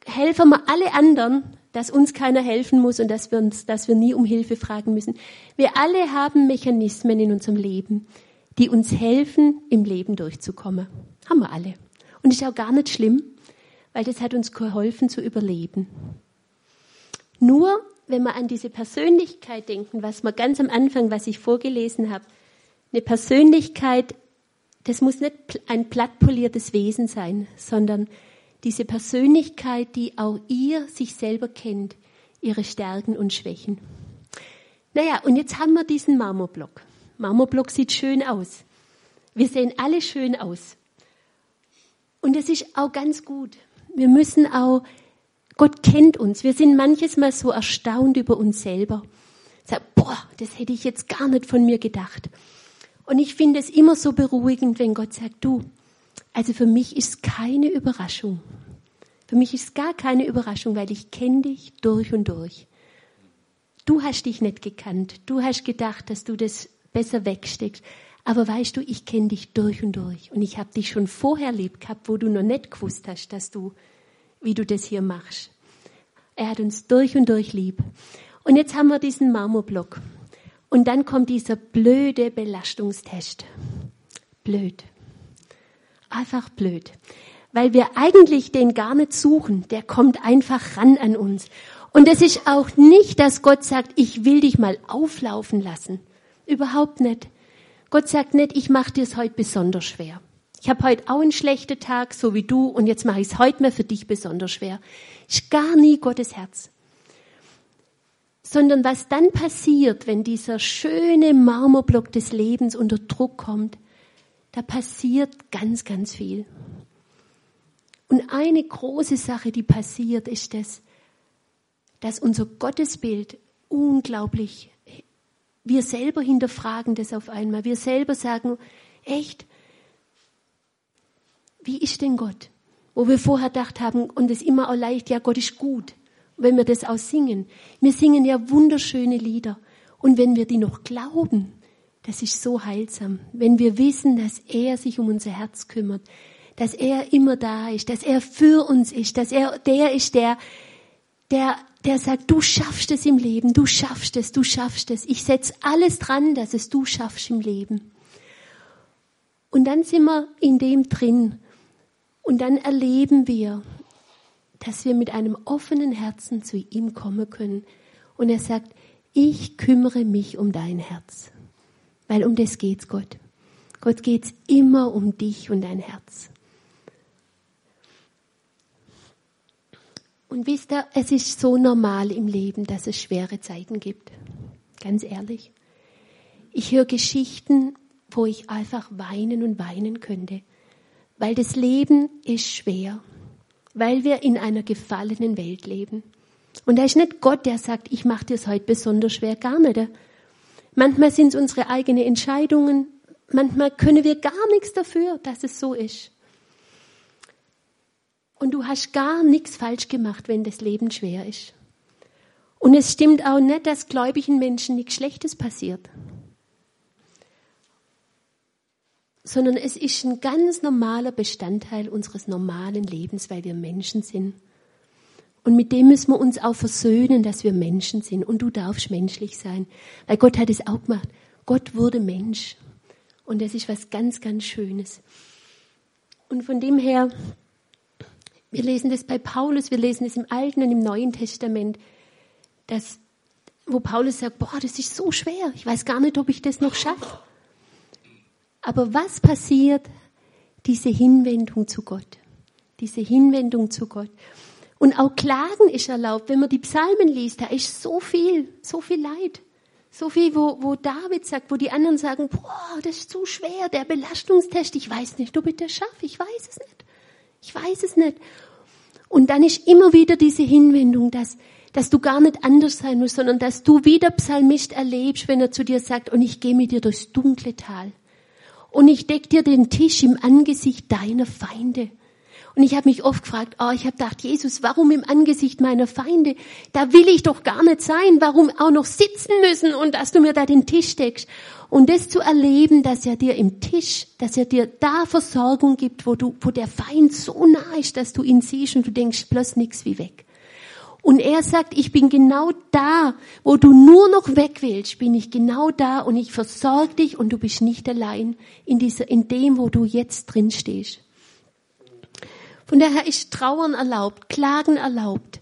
helfen 0.03 0.49
wir 0.49 0.67
alle 0.67 0.95
anderen, 0.95 1.43
dass 1.73 1.91
uns 1.91 2.15
keiner 2.15 2.41
helfen 2.41 2.79
muss 2.79 2.99
und 2.99 3.07
dass 3.07 3.29
wir 3.29 3.37
uns, 3.37 3.67
dass 3.67 3.87
wir 3.87 3.93
nie 3.93 4.15
um 4.15 4.25
Hilfe 4.25 4.55
fragen 4.55 4.95
müssen. 4.95 5.13
Wir 5.57 5.77
alle 5.77 6.11
haben 6.11 6.47
Mechanismen 6.47 7.19
in 7.19 7.31
unserem 7.31 7.55
Leben, 7.55 8.07
die 8.57 8.67
uns 8.67 8.91
helfen, 8.91 9.61
im 9.69 9.83
Leben 9.83 10.15
durchzukommen. 10.15 10.87
Haben 11.29 11.39
wir 11.39 11.51
alle. 11.51 11.75
Und 12.23 12.33
ist 12.33 12.43
auch 12.43 12.55
gar 12.55 12.71
nicht 12.71 12.89
schlimm, 12.89 13.21
weil 13.93 14.03
das 14.03 14.21
hat 14.21 14.33
uns 14.33 14.53
geholfen 14.53 15.07
zu 15.07 15.21
überleben. 15.21 15.85
Nur 17.39 17.81
wenn 18.07 18.23
wir 18.23 18.33
an 18.33 18.47
diese 18.47 18.71
Persönlichkeit 18.71 19.69
denken, 19.69 20.01
was 20.01 20.23
wir 20.23 20.31
ganz 20.31 20.59
am 20.59 20.71
Anfang, 20.71 21.11
was 21.11 21.27
ich 21.27 21.37
vorgelesen 21.37 22.09
habe, 22.09 22.25
eine 22.91 23.03
Persönlichkeit, 23.03 24.15
das 24.85 25.01
muss 25.01 25.19
nicht 25.19 25.61
ein 25.67 25.91
plattpoliertes 25.91 26.73
Wesen 26.73 27.07
sein, 27.07 27.47
sondern 27.55 28.07
diese 28.63 28.85
Persönlichkeit, 28.85 29.95
die 29.95 30.17
auch 30.17 30.39
ihr 30.47 30.87
sich 30.87 31.15
selber 31.15 31.47
kennt, 31.47 31.95
ihre 32.41 32.63
Stärken 32.63 33.15
und 33.17 33.33
Schwächen. 33.33 33.79
Naja, 34.93 35.21
und 35.23 35.35
jetzt 35.35 35.59
haben 35.59 35.73
wir 35.73 35.83
diesen 35.83 36.17
Marmorblock. 36.17 36.81
Marmorblock 37.17 37.71
sieht 37.71 37.91
schön 37.91 38.23
aus. 38.23 38.63
Wir 39.33 39.47
sehen 39.47 39.73
alle 39.77 40.01
schön 40.01 40.35
aus. 40.35 40.75
Und 42.21 42.35
das 42.35 42.49
ist 42.49 42.65
auch 42.75 42.91
ganz 42.91 43.23
gut. 43.23 43.57
Wir 43.95 44.09
müssen 44.09 44.45
auch, 44.47 44.83
Gott 45.57 45.83
kennt 45.83 46.17
uns. 46.17 46.43
Wir 46.43 46.53
sind 46.53 46.75
manches 46.75 47.17
Mal 47.17 47.31
so 47.31 47.51
erstaunt 47.51 48.17
über 48.17 48.37
uns 48.37 48.61
selber. 48.61 49.03
Sag, 49.63 49.93
boah, 49.95 50.17
das 50.37 50.57
hätte 50.57 50.73
ich 50.73 50.83
jetzt 50.83 51.07
gar 51.07 51.27
nicht 51.27 51.45
von 51.45 51.65
mir 51.65 51.77
gedacht. 51.77 52.29
Und 53.05 53.19
ich 53.19 53.35
finde 53.35 53.59
es 53.59 53.69
immer 53.69 53.95
so 53.95 54.13
beruhigend, 54.13 54.79
wenn 54.79 54.93
Gott 54.93 55.13
sagt, 55.13 55.35
du, 55.41 55.63
also 56.33 56.53
für 56.53 56.65
mich 56.65 56.95
ist 56.95 57.23
keine 57.23 57.69
Überraschung. 57.69 58.41
Für 59.27 59.35
mich 59.35 59.53
ist 59.53 59.75
gar 59.75 59.93
keine 59.93 60.25
Überraschung, 60.25 60.75
weil 60.75 60.91
ich 60.91 61.11
kenne 61.11 61.41
dich 61.43 61.73
durch 61.81 62.13
und 62.13 62.29
durch. 62.29 62.67
Du 63.85 64.01
hast 64.01 64.25
dich 64.25 64.41
nicht 64.41 64.61
gekannt. 64.61 65.21
Du 65.25 65.41
hast 65.41 65.65
gedacht, 65.65 66.09
dass 66.09 66.23
du 66.23 66.35
das 66.35 66.69
besser 66.93 67.25
wegsteckst. 67.25 67.83
Aber 68.23 68.47
weißt 68.47 68.77
du, 68.77 68.81
ich 68.81 69.05
kenne 69.05 69.29
dich 69.29 69.53
durch 69.53 69.83
und 69.83 69.93
durch. 69.93 70.31
Und 70.31 70.41
ich 70.41 70.57
habe 70.57 70.73
dich 70.73 70.89
schon 70.89 71.07
vorher 71.07 71.51
lieb 71.51 71.79
gehabt, 71.79 72.09
wo 72.09 72.17
du 72.17 72.29
noch 72.29 72.43
nicht 72.43 72.71
gewusst 72.71 73.07
hast, 73.07 73.33
dass 73.33 73.49
du, 73.49 73.73
wie 74.41 74.53
du 74.53 74.65
das 74.65 74.83
hier 74.83 75.01
machst. 75.01 75.51
Er 76.35 76.49
hat 76.49 76.59
uns 76.59 76.87
durch 76.87 77.17
und 77.17 77.27
durch 77.27 77.53
lieb. 77.53 77.83
Und 78.43 78.55
jetzt 78.55 78.75
haben 78.75 78.87
wir 78.87 78.99
diesen 78.99 79.31
Marmorblock. 79.31 79.99
Und 80.69 80.87
dann 80.87 81.05
kommt 81.05 81.29
dieser 81.29 81.55
blöde 81.55 82.31
Belastungstest. 82.31 83.45
Blöd. 84.43 84.83
Einfach 86.09 86.49
blöd. 86.49 86.91
Weil 87.51 87.73
wir 87.73 87.91
eigentlich 87.95 88.51
den 88.51 88.73
gar 88.73 88.95
nicht 88.95 89.13
suchen. 89.13 89.67
Der 89.69 89.83
kommt 89.83 90.23
einfach 90.23 90.77
ran 90.77 90.97
an 90.97 91.15
uns. 91.15 91.47
Und 91.91 92.07
es 92.07 92.21
ist 92.21 92.41
auch 92.45 92.77
nicht, 92.77 93.19
dass 93.19 93.41
Gott 93.41 93.63
sagt, 93.63 93.93
ich 93.95 94.25
will 94.25 94.41
dich 94.41 94.59
mal 94.59 94.77
auflaufen 94.87 95.61
lassen. 95.61 95.99
Überhaupt 96.45 96.99
nicht. 96.99 97.27
Gott 97.89 98.07
sagt 98.07 98.33
nicht, 98.33 98.55
ich 98.55 98.69
mache 98.69 98.91
dir 98.91 99.03
es 99.03 99.17
heute 99.17 99.33
besonders 99.35 99.85
schwer. 99.85 100.21
Ich 100.61 100.69
habe 100.69 100.83
heute 100.83 101.03
auch 101.07 101.21
einen 101.21 101.31
schlechten 101.31 101.79
Tag, 101.79 102.13
so 102.13 102.33
wie 102.33 102.43
du, 102.43 102.67
und 102.67 102.85
jetzt 102.85 103.05
mache 103.05 103.21
ich 103.21 103.27
es 103.27 103.39
heute 103.39 103.63
mal 103.63 103.71
für 103.71 103.83
dich 103.83 104.07
besonders 104.07 104.51
schwer. 104.51 104.79
Ist 105.27 105.49
gar 105.49 105.75
nie 105.75 105.99
Gottes 105.99 106.35
Herz. 106.35 106.69
Sondern 108.43 108.83
was 108.83 109.07
dann 109.07 109.31
passiert, 109.31 110.05
wenn 110.05 110.23
dieser 110.23 110.59
schöne 110.59 111.33
Marmorblock 111.33 112.11
des 112.11 112.31
Lebens 112.31 112.75
unter 112.75 112.97
Druck 112.97 113.37
kommt, 113.37 113.77
da 114.51 114.61
passiert 114.61 115.51
ganz, 115.51 115.83
ganz 115.83 116.15
viel. 116.15 116.45
Und 118.07 118.31
eine 118.31 118.63
große 118.63 119.17
Sache, 119.17 119.51
die 119.51 119.63
passiert, 119.63 120.27
ist 120.27 120.53
das, 120.53 120.81
dass 121.99 122.19
unser 122.19 122.45
Gottesbild 122.45 123.37
unglaublich 123.67 124.71
wir 125.69 125.83
selber 125.83 126.21
hinterfragen 126.21 126.95
das 126.95 127.13
auf 127.13 127.29
einmal. 127.29 127.63
Wir 127.63 127.75
selber 127.75 128.15
sagen, 128.15 128.57
echt, 129.03 129.45
wie 131.63 131.77
ist 131.77 132.01
denn 132.01 132.17
Gott? 132.17 132.49
Wo 132.95 133.07
wir 133.07 133.19
vorher 133.19 133.49
gedacht 133.49 133.79
haben, 133.79 134.09
und 134.09 134.31
es 134.31 134.41
immer 134.41 134.69
auch 134.69 134.75
leicht, 134.75 135.09
ja, 135.09 135.19
Gott 135.19 135.37
ist 135.37 135.57
gut, 135.57 135.93
wenn 136.37 136.57
wir 136.57 136.65
das 136.65 136.83
auch 136.83 136.97
singen. 136.97 137.47
Wir 137.79 137.93
singen 137.93 138.25
ja 138.25 138.49
wunderschöne 138.49 139.17
Lieder. 139.17 139.59
Und 139.99 140.17
wenn 140.17 140.35
wir 140.35 140.45
die 140.45 140.57
noch 140.57 140.83
glauben, 140.83 141.53
das 142.09 142.23
ist 142.23 142.41
so 142.41 142.65
heilsam. 142.65 143.19
Wenn 143.33 143.59
wir 143.59 143.77
wissen, 143.77 144.17
dass 144.17 144.39
er 144.39 144.77
sich 144.77 144.97
um 144.97 145.09
unser 145.09 145.29
Herz 145.29 145.67
kümmert, 145.67 146.01
dass 146.55 146.73
er 146.73 147.13
immer 147.13 147.37
da 147.37 147.69
ist, 147.69 147.87
dass 147.87 148.01
er 148.01 148.19
für 148.19 148.67
uns 148.67 148.91
ist, 148.91 149.15
dass 149.15 149.31
er 149.31 149.59
der 149.59 149.93
ist, 149.93 150.15
der, 150.15 150.39
der 151.29 151.55
der 151.85 151.99
sagt, 151.99 152.31
du 152.31 152.41
schaffst 152.41 152.89
es 152.89 153.05
im 153.05 153.17
Leben, 153.17 153.53
du 153.53 153.67
schaffst 153.67 154.17
es, 154.17 154.31
du 154.31 154.43
schaffst 154.43 154.89
es. 154.89 155.05
Ich 155.05 155.23
setze 155.23 155.53
alles 155.61 155.99
dran, 155.99 156.33
dass 156.33 156.55
es 156.55 156.69
du 156.69 156.83
schaffst 156.83 157.29
im 157.29 157.41
Leben. 157.41 157.91
Und 159.51 159.65
dann 159.65 159.83
sind 159.83 160.03
wir 160.05 160.27
in 160.39 160.57
dem 160.57 160.89
drin. 160.89 161.37
Und 162.23 162.39
dann 162.39 162.57
erleben 162.57 163.27
wir, 163.27 163.61
dass 164.57 164.83
wir 164.83 164.95
mit 164.95 165.13
einem 165.13 165.37
offenen 165.45 165.91
Herzen 165.91 166.43
zu 166.43 166.57
ihm 166.57 166.95
kommen 166.95 167.29
können. 167.29 167.65
Und 168.17 168.29
er 168.29 168.39
sagt, 168.39 168.73
ich 169.13 169.57
kümmere 169.57 170.03
mich 170.05 170.39
um 170.39 170.51
dein 170.51 170.79
Herz. 170.79 171.31
Weil 172.09 172.25
um 172.25 172.35
das 172.35 172.57
geht's 172.57 172.87
Gott. 172.89 173.17
Gott 173.79 174.03
geht's 174.03 174.33
immer 174.47 174.93
um 174.93 175.17
dich 175.17 175.51
und 175.51 175.61
dein 175.61 175.79
Herz. 175.79 176.29
Und 180.27 180.47
wisst 180.47 180.71
ihr, 180.71 180.85
es 180.93 181.11
ist 181.11 181.39
so 181.39 181.57
normal 181.57 182.11
im 182.11 182.27
Leben, 182.27 182.65
dass 182.65 182.87
es 182.87 183.01
schwere 183.01 183.39
Zeiten 183.39 183.79
gibt. 183.79 184.11
Ganz 184.81 185.03
ehrlich. 185.03 185.51
Ich 186.51 186.71
höre 186.71 186.85
Geschichten, 186.85 187.75
wo 188.09 188.25
ich 188.25 188.49
einfach 188.49 188.89
weinen 188.91 189.43
und 189.43 189.59
weinen 189.59 189.99
könnte. 189.99 190.41
Weil 191.19 191.35
das 191.35 191.55
Leben 191.55 192.09
ist 192.25 192.47
schwer. 192.47 193.01
Weil 193.75 194.03
wir 194.03 194.23
in 194.23 194.37
einer 194.37 194.63
gefallenen 194.63 195.37
Welt 195.37 195.67
leben. 195.67 196.01
Und 196.65 196.77
da 196.77 196.85
ist 196.85 196.95
nicht 196.95 197.21
Gott, 197.21 197.45
der 197.45 197.59
sagt, 197.59 197.91
ich 197.91 198.03
mache 198.03 198.25
dir 198.25 198.33
es 198.33 198.47
heute 198.47 198.65
besonders 198.65 199.13
schwer, 199.13 199.35
gar 199.35 199.59
nicht. 199.59 199.89
Manchmal 200.79 201.11
sind 201.11 201.33
es 201.33 201.35
unsere 201.35 201.67
eigenen 201.67 202.05
Entscheidungen. 202.05 202.87
Manchmal 203.33 203.69
können 203.69 204.05
wir 204.05 204.15
gar 204.15 204.47
nichts 204.53 204.71
dafür, 204.71 205.17
dass 205.17 205.43
es 205.43 205.59
so 205.59 205.73
ist. 205.73 206.11
Und 208.35 208.51
du 208.51 208.63
hast 208.63 208.93
gar 208.93 209.21
nichts 209.21 209.57
falsch 209.57 209.89
gemacht, 209.89 210.29
wenn 210.29 210.45
das 210.45 210.61
Leben 210.61 210.89
schwer 210.89 211.27
ist. 211.27 211.53
Und 212.59 212.75
es 212.75 212.93
stimmt 212.93 213.25
auch 213.25 213.41
nicht, 213.41 213.67
dass 213.67 213.87
gläubigen 213.87 214.39
Menschen 214.39 214.77
nichts 214.77 214.93
Schlechtes 214.93 215.35
passiert. 215.35 215.89
Sondern 219.25 219.57
es 219.57 219.75
ist 219.75 220.05
ein 220.05 220.21
ganz 220.21 220.61
normaler 220.61 221.11
Bestandteil 221.11 221.89
unseres 221.89 222.29
normalen 222.29 222.85
Lebens, 222.85 223.29
weil 223.29 223.43
wir 223.43 223.53
Menschen 223.53 224.01
sind. 224.01 224.33
Und 225.49 225.55
mit 225.55 225.71
dem 225.71 225.87
müssen 225.87 226.11
wir 226.11 226.19
uns 226.19 226.37
auch 226.37 226.55
versöhnen, 226.55 227.23
dass 227.23 227.43
wir 227.43 227.53
Menschen 227.53 228.03
sind. 228.03 228.23
Und 228.23 228.43
du 228.43 228.51
darfst 228.51 228.91
menschlich 228.91 229.37
sein. 229.37 229.65
Weil 230.05 230.17
Gott 230.17 230.37
hat 230.37 230.49
es 230.49 230.67
auch 230.67 230.83
gemacht. 230.83 231.09
Gott 231.45 231.75
wurde 231.75 231.99
Mensch. 231.99 232.55
Und 233.25 233.41
das 233.41 233.55
ist 233.55 233.67
was 233.67 233.89
ganz, 233.89 234.21
ganz 234.21 234.43
Schönes. 234.43 235.01
Und 236.29 236.43
von 236.43 236.59
dem 236.59 236.77
her 236.77 237.09
wir 238.51 238.63
lesen 238.63 238.89
das 238.89 239.03
bei 239.03 239.17
Paulus, 239.17 239.69
wir 239.69 239.77
lesen 239.77 240.05
es 240.05 240.17
im 240.17 240.25
Alten 240.29 240.63
und 240.63 240.71
im 240.71 240.79
Neuen 240.79 241.13
Testament, 241.13 241.77
dass, 242.67 242.99
wo 243.67 243.79
Paulus 243.79 244.19
sagt, 244.19 244.39
boah, 244.39 244.59
das 244.61 244.79
ist 244.79 244.95
so 244.95 245.11
schwer, 245.11 245.51
ich 245.55 245.65
weiß 245.65 245.85
gar 245.85 245.99
nicht, 245.99 246.17
ob 246.17 246.29
ich 246.29 246.41
das 246.41 246.59
noch 246.59 246.73
schaffe. 246.73 247.19
Aber 248.61 248.93
was 248.93 249.19
passiert? 249.19 249.87
Diese 250.65 250.89
Hinwendung 250.89 251.67
zu 251.67 251.83
Gott. 251.83 252.17
Diese 252.79 253.01
Hinwendung 253.01 253.71
zu 253.71 253.87
Gott. 253.87 254.09
Und 254.79 254.97
auch 254.97 255.15
Klagen 255.15 255.69
ist 255.69 255.89
erlaubt. 255.89 256.29
Wenn 256.29 256.39
man 256.39 256.49
die 256.49 256.57
Psalmen 256.57 257.09
liest, 257.09 257.41
da 257.41 257.47
ist 257.47 257.81
so 257.81 257.99
viel, 257.99 258.47
so 258.61 258.81
viel 258.81 259.01
Leid. 259.01 259.41
So 259.91 260.09
viel, 260.09 260.33
wo, 260.33 260.57
wo 260.61 260.75
David 260.75 261.25
sagt, 261.25 261.51
wo 261.51 261.57
die 261.57 261.71
anderen 261.71 261.97
sagen, 261.97 262.29
boah, 262.29 262.79
das 262.81 262.97
ist 262.97 263.09
zu 263.09 263.25
schwer, 263.25 263.69
der 263.71 263.85
Belastungstest, 263.85 264.75
ich 264.75 264.89
weiß 264.89 265.17
nicht, 265.17 265.37
ob 265.37 265.47
ich 265.47 265.57
das 265.57 265.71
schaffe, 265.71 266.05
ich 266.05 266.17
weiß 266.17 266.47
es 266.49 266.59
nicht. 266.59 266.85
Ich 267.41 267.53
weiß 267.53 267.83
es 267.83 267.97
nicht. 267.97 268.17
Und 269.09 269.29
dann 269.29 269.43
ist 269.43 269.67
immer 269.67 269.91
wieder 269.91 270.15
diese 270.15 270.43
Hinwendung, 270.43 271.11
dass, 271.11 271.37
dass 271.73 271.89
du 271.89 271.99
gar 271.99 272.21
nicht 272.21 272.45
anders 272.45 272.77
sein 272.77 272.99
musst, 272.99 273.15
sondern 273.15 273.39
dass 273.39 273.63
du 273.63 273.83
wieder 273.83 274.11
Psalmist 274.11 274.71
erlebst, 274.71 275.27
wenn 275.27 275.41
er 275.41 275.51
zu 275.51 275.65
dir 275.65 275.79
sagt, 275.79 276.09
und 276.09 276.21
ich 276.21 276.39
gehe 276.39 276.55
mit 276.55 276.71
dir 276.71 276.79
durchs 276.79 277.11
dunkle 277.11 277.55
Tal. 277.55 277.91
Und 278.71 278.87
ich 278.87 279.07
deck 279.07 279.29
dir 279.29 279.41
den 279.41 279.69
Tisch 279.69 280.03
im 280.03 280.17
Angesicht 280.21 280.91
deiner 280.91 281.25
Feinde. 281.25 281.89
Und 282.55 282.63
ich 282.63 282.75
habe 282.75 282.89
mich 282.89 283.03
oft 283.03 283.23
gefragt, 283.23 283.55
oh, 283.59 283.71
ich 283.73 283.85
habe 283.85 283.97
gedacht, 283.97 284.21
Jesus, 284.21 284.63
warum 284.63 284.91
im 284.91 285.03
Angesicht 285.07 285.61
meiner 285.61 285.87
Feinde? 285.87 286.35
Da 286.73 286.91
will 286.93 287.07
ich 287.07 287.23
doch 287.23 287.43
gar 287.43 287.63
nicht 287.63 287.81
sein. 287.81 288.19
Warum 288.19 288.49
auch 288.57 288.71
noch 288.71 288.85
sitzen 288.85 289.31
müssen 289.41 289.73
und 289.73 289.95
dass 289.95 290.11
du 290.11 290.19
mir 290.19 290.33
da 290.33 290.45
den 290.45 290.65
Tisch 290.65 290.95
deckst? 290.95 291.27
Und 291.69 291.89
das 291.89 292.09
zu 292.09 292.19
erleben, 292.19 292.81
dass 292.81 293.05
er 293.05 293.15
dir 293.15 293.35
im 293.35 293.59
Tisch, 293.59 294.07
dass 294.17 294.35
er 294.37 294.45
dir 294.45 294.65
da 294.65 295.05
Versorgung 295.05 295.77
gibt, 295.77 296.05
wo 296.07 296.15
du, 296.15 296.35
wo 296.41 296.49
der 296.49 296.67
Feind 296.67 297.13
so 297.13 297.45
nah 297.45 297.77
ist, 297.77 297.95
dass 297.95 298.11
du 298.11 298.23
ihn 298.23 298.41
siehst 298.41 298.75
und 298.75 298.87
du 298.87 298.91
denkst 298.91 299.27
bloß 299.29 299.55
nichts 299.55 299.85
wie 299.85 299.99
weg. 299.99 300.25
Und 301.01 301.19
er 301.19 301.43
sagt, 301.43 301.77
ich 301.77 301.91
bin 301.91 302.09
genau 302.09 302.51
da, 302.71 303.15
wo 303.43 303.55
du 303.55 303.71
nur 303.71 304.09
noch 304.09 304.35
weg 304.35 304.61
willst, 304.61 304.99
bin 304.99 305.13
ich 305.13 305.31
genau 305.31 305.71
da 305.71 306.01
und 306.01 306.17
ich 306.17 306.31
versorge 306.31 306.95
dich 306.95 307.17
und 307.17 307.29
du 307.29 307.37
bist 307.37 307.61
nicht 307.61 307.87
allein 307.87 308.35
in 308.65 308.79
dieser, 308.79 309.09
in 309.09 309.27
dem, 309.27 309.57
wo 309.57 309.69
du 309.69 309.85
jetzt 309.85 310.25
drin 310.25 310.51
stehst. 310.51 310.99
Von 312.69 312.77
daher 312.77 313.07
ist 313.07 313.33
Trauern 313.33 313.73
erlaubt, 313.73 314.29
Klagen 314.29 314.77
erlaubt. 314.77 315.39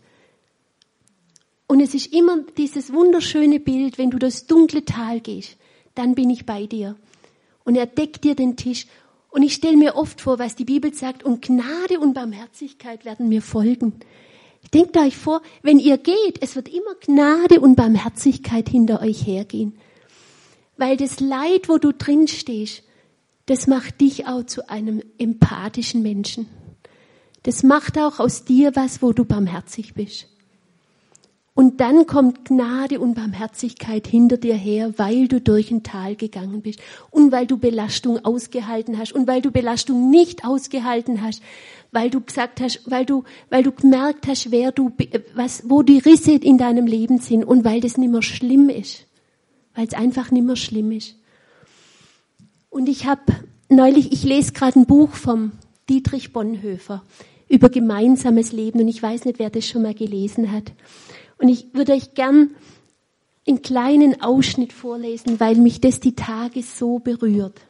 Und 1.67 1.81
es 1.81 1.93
ist 1.93 2.13
immer 2.13 2.39
dieses 2.57 2.93
wunderschöne 2.93 3.59
Bild, 3.59 3.97
wenn 3.97 4.11
du 4.11 4.17
das 4.17 4.47
dunkle 4.47 4.85
Tal 4.85 5.19
gehst, 5.19 5.57
dann 5.93 6.15
bin 6.15 6.29
ich 6.29 6.45
bei 6.45 6.67
dir. 6.67 6.95
Und 7.65 7.75
er 7.75 7.85
deckt 7.85 8.23
dir 8.23 8.33
den 8.33 8.55
Tisch. 8.55 8.87
Und 9.29 9.43
ich 9.43 9.55
stelle 9.55 9.75
mir 9.75 9.97
oft 9.97 10.21
vor, 10.21 10.39
was 10.39 10.55
die 10.55 10.63
Bibel 10.63 10.93
sagt, 10.93 11.25
und 11.25 11.41
Gnade 11.41 11.99
und 11.99 12.13
Barmherzigkeit 12.13 13.03
werden 13.03 13.27
mir 13.27 13.41
folgen. 13.41 13.99
Denkt 14.73 14.95
euch 14.95 15.17
vor, 15.17 15.41
wenn 15.63 15.79
ihr 15.79 15.97
geht, 15.97 16.41
es 16.41 16.55
wird 16.55 16.69
immer 16.69 16.95
Gnade 17.01 17.59
und 17.59 17.75
Barmherzigkeit 17.75 18.69
hinter 18.69 19.01
euch 19.01 19.27
hergehen. 19.27 19.77
Weil 20.77 20.95
das 20.95 21.19
Leid, 21.19 21.67
wo 21.67 21.77
du 21.77 21.91
drin 21.91 22.29
stehst, 22.29 22.83
das 23.47 23.67
macht 23.67 23.99
dich 23.99 24.27
auch 24.27 24.45
zu 24.45 24.69
einem 24.69 25.03
empathischen 25.17 26.01
Menschen. 26.01 26.47
Das 27.47 27.63
macht 27.63 27.97
auch 27.97 28.19
aus 28.19 28.43
dir 28.43 28.75
was, 28.75 29.01
wo 29.01 29.13
du 29.13 29.23
barmherzig 29.23 29.93
bist. 29.93 30.27
Und 31.53 31.79
dann 31.79 32.05
kommt 32.05 32.43
Gnade 32.43 32.99
und 32.99 33.13
Barmherzigkeit 33.13 34.05
hinter 34.05 34.35
dir 34.35 34.55
her, 34.55 34.95
weil 34.97 35.29
du 35.29 35.39
durch 35.39 35.71
ein 35.71 35.81
Tal 35.81 36.17
gegangen 36.17 36.61
bist. 36.61 36.81
Und 37.09 37.31
weil 37.31 37.47
du 37.47 37.57
Belastung 37.57 38.19
ausgehalten 38.25 38.97
hast. 38.97 39.13
Und 39.13 39.27
weil 39.27 39.41
du 39.41 39.51
Belastung 39.51 40.09
nicht 40.09 40.43
ausgehalten 40.43 41.21
hast, 41.21 41.41
weil 41.93 42.09
du 42.09 42.19
gesagt 42.19 42.59
hast, 42.59 42.81
weil 42.91 43.05
du, 43.05 43.23
weil 43.49 43.63
du 43.63 43.71
gemerkt 43.71 44.27
hast, 44.27 44.51
wer 44.51 44.73
du, 44.73 44.91
was, 45.33 45.69
wo 45.69 45.83
die 45.83 45.99
Risse 45.99 46.33
in 46.33 46.57
deinem 46.57 46.85
Leben 46.85 47.19
sind. 47.19 47.45
Und 47.45 47.63
weil 47.63 47.79
das 47.79 47.97
nicht 47.97 48.11
mehr 48.11 48.23
schlimm 48.23 48.67
ist, 48.67 49.05
weil 49.73 49.87
es 49.87 49.93
einfach 49.93 50.31
nicht 50.31 50.45
mehr 50.45 50.57
schlimm 50.57 50.91
ist. 50.91 51.15
Und 52.69 52.89
ich 52.89 53.05
habe 53.05 53.21
neulich, 53.69 54.11
ich 54.11 54.25
lese 54.25 54.51
gerade 54.51 54.81
ein 54.81 54.85
Buch 54.85 55.11
vom 55.11 55.53
Dietrich 55.87 56.33
Bonhoeffer 56.33 57.03
über 57.49 57.69
gemeinsames 57.69 58.51
Leben 58.51 58.79
und 58.79 58.87
ich 58.87 59.01
weiß 59.01 59.25
nicht, 59.25 59.39
wer 59.39 59.49
das 59.49 59.67
schon 59.67 59.83
mal 59.83 59.93
gelesen 59.93 60.51
hat. 60.51 60.71
Und 61.37 61.49
ich 61.49 61.73
würde 61.73 61.93
euch 61.93 62.13
gern 62.13 62.55
einen 63.47 63.61
kleinen 63.61 64.21
Ausschnitt 64.21 64.73
vorlesen, 64.73 65.39
weil 65.39 65.55
mich 65.55 65.79
das 65.79 65.99
die 65.99 66.15
Tage 66.15 66.61
so 66.63 66.99
berührt. 66.99 67.61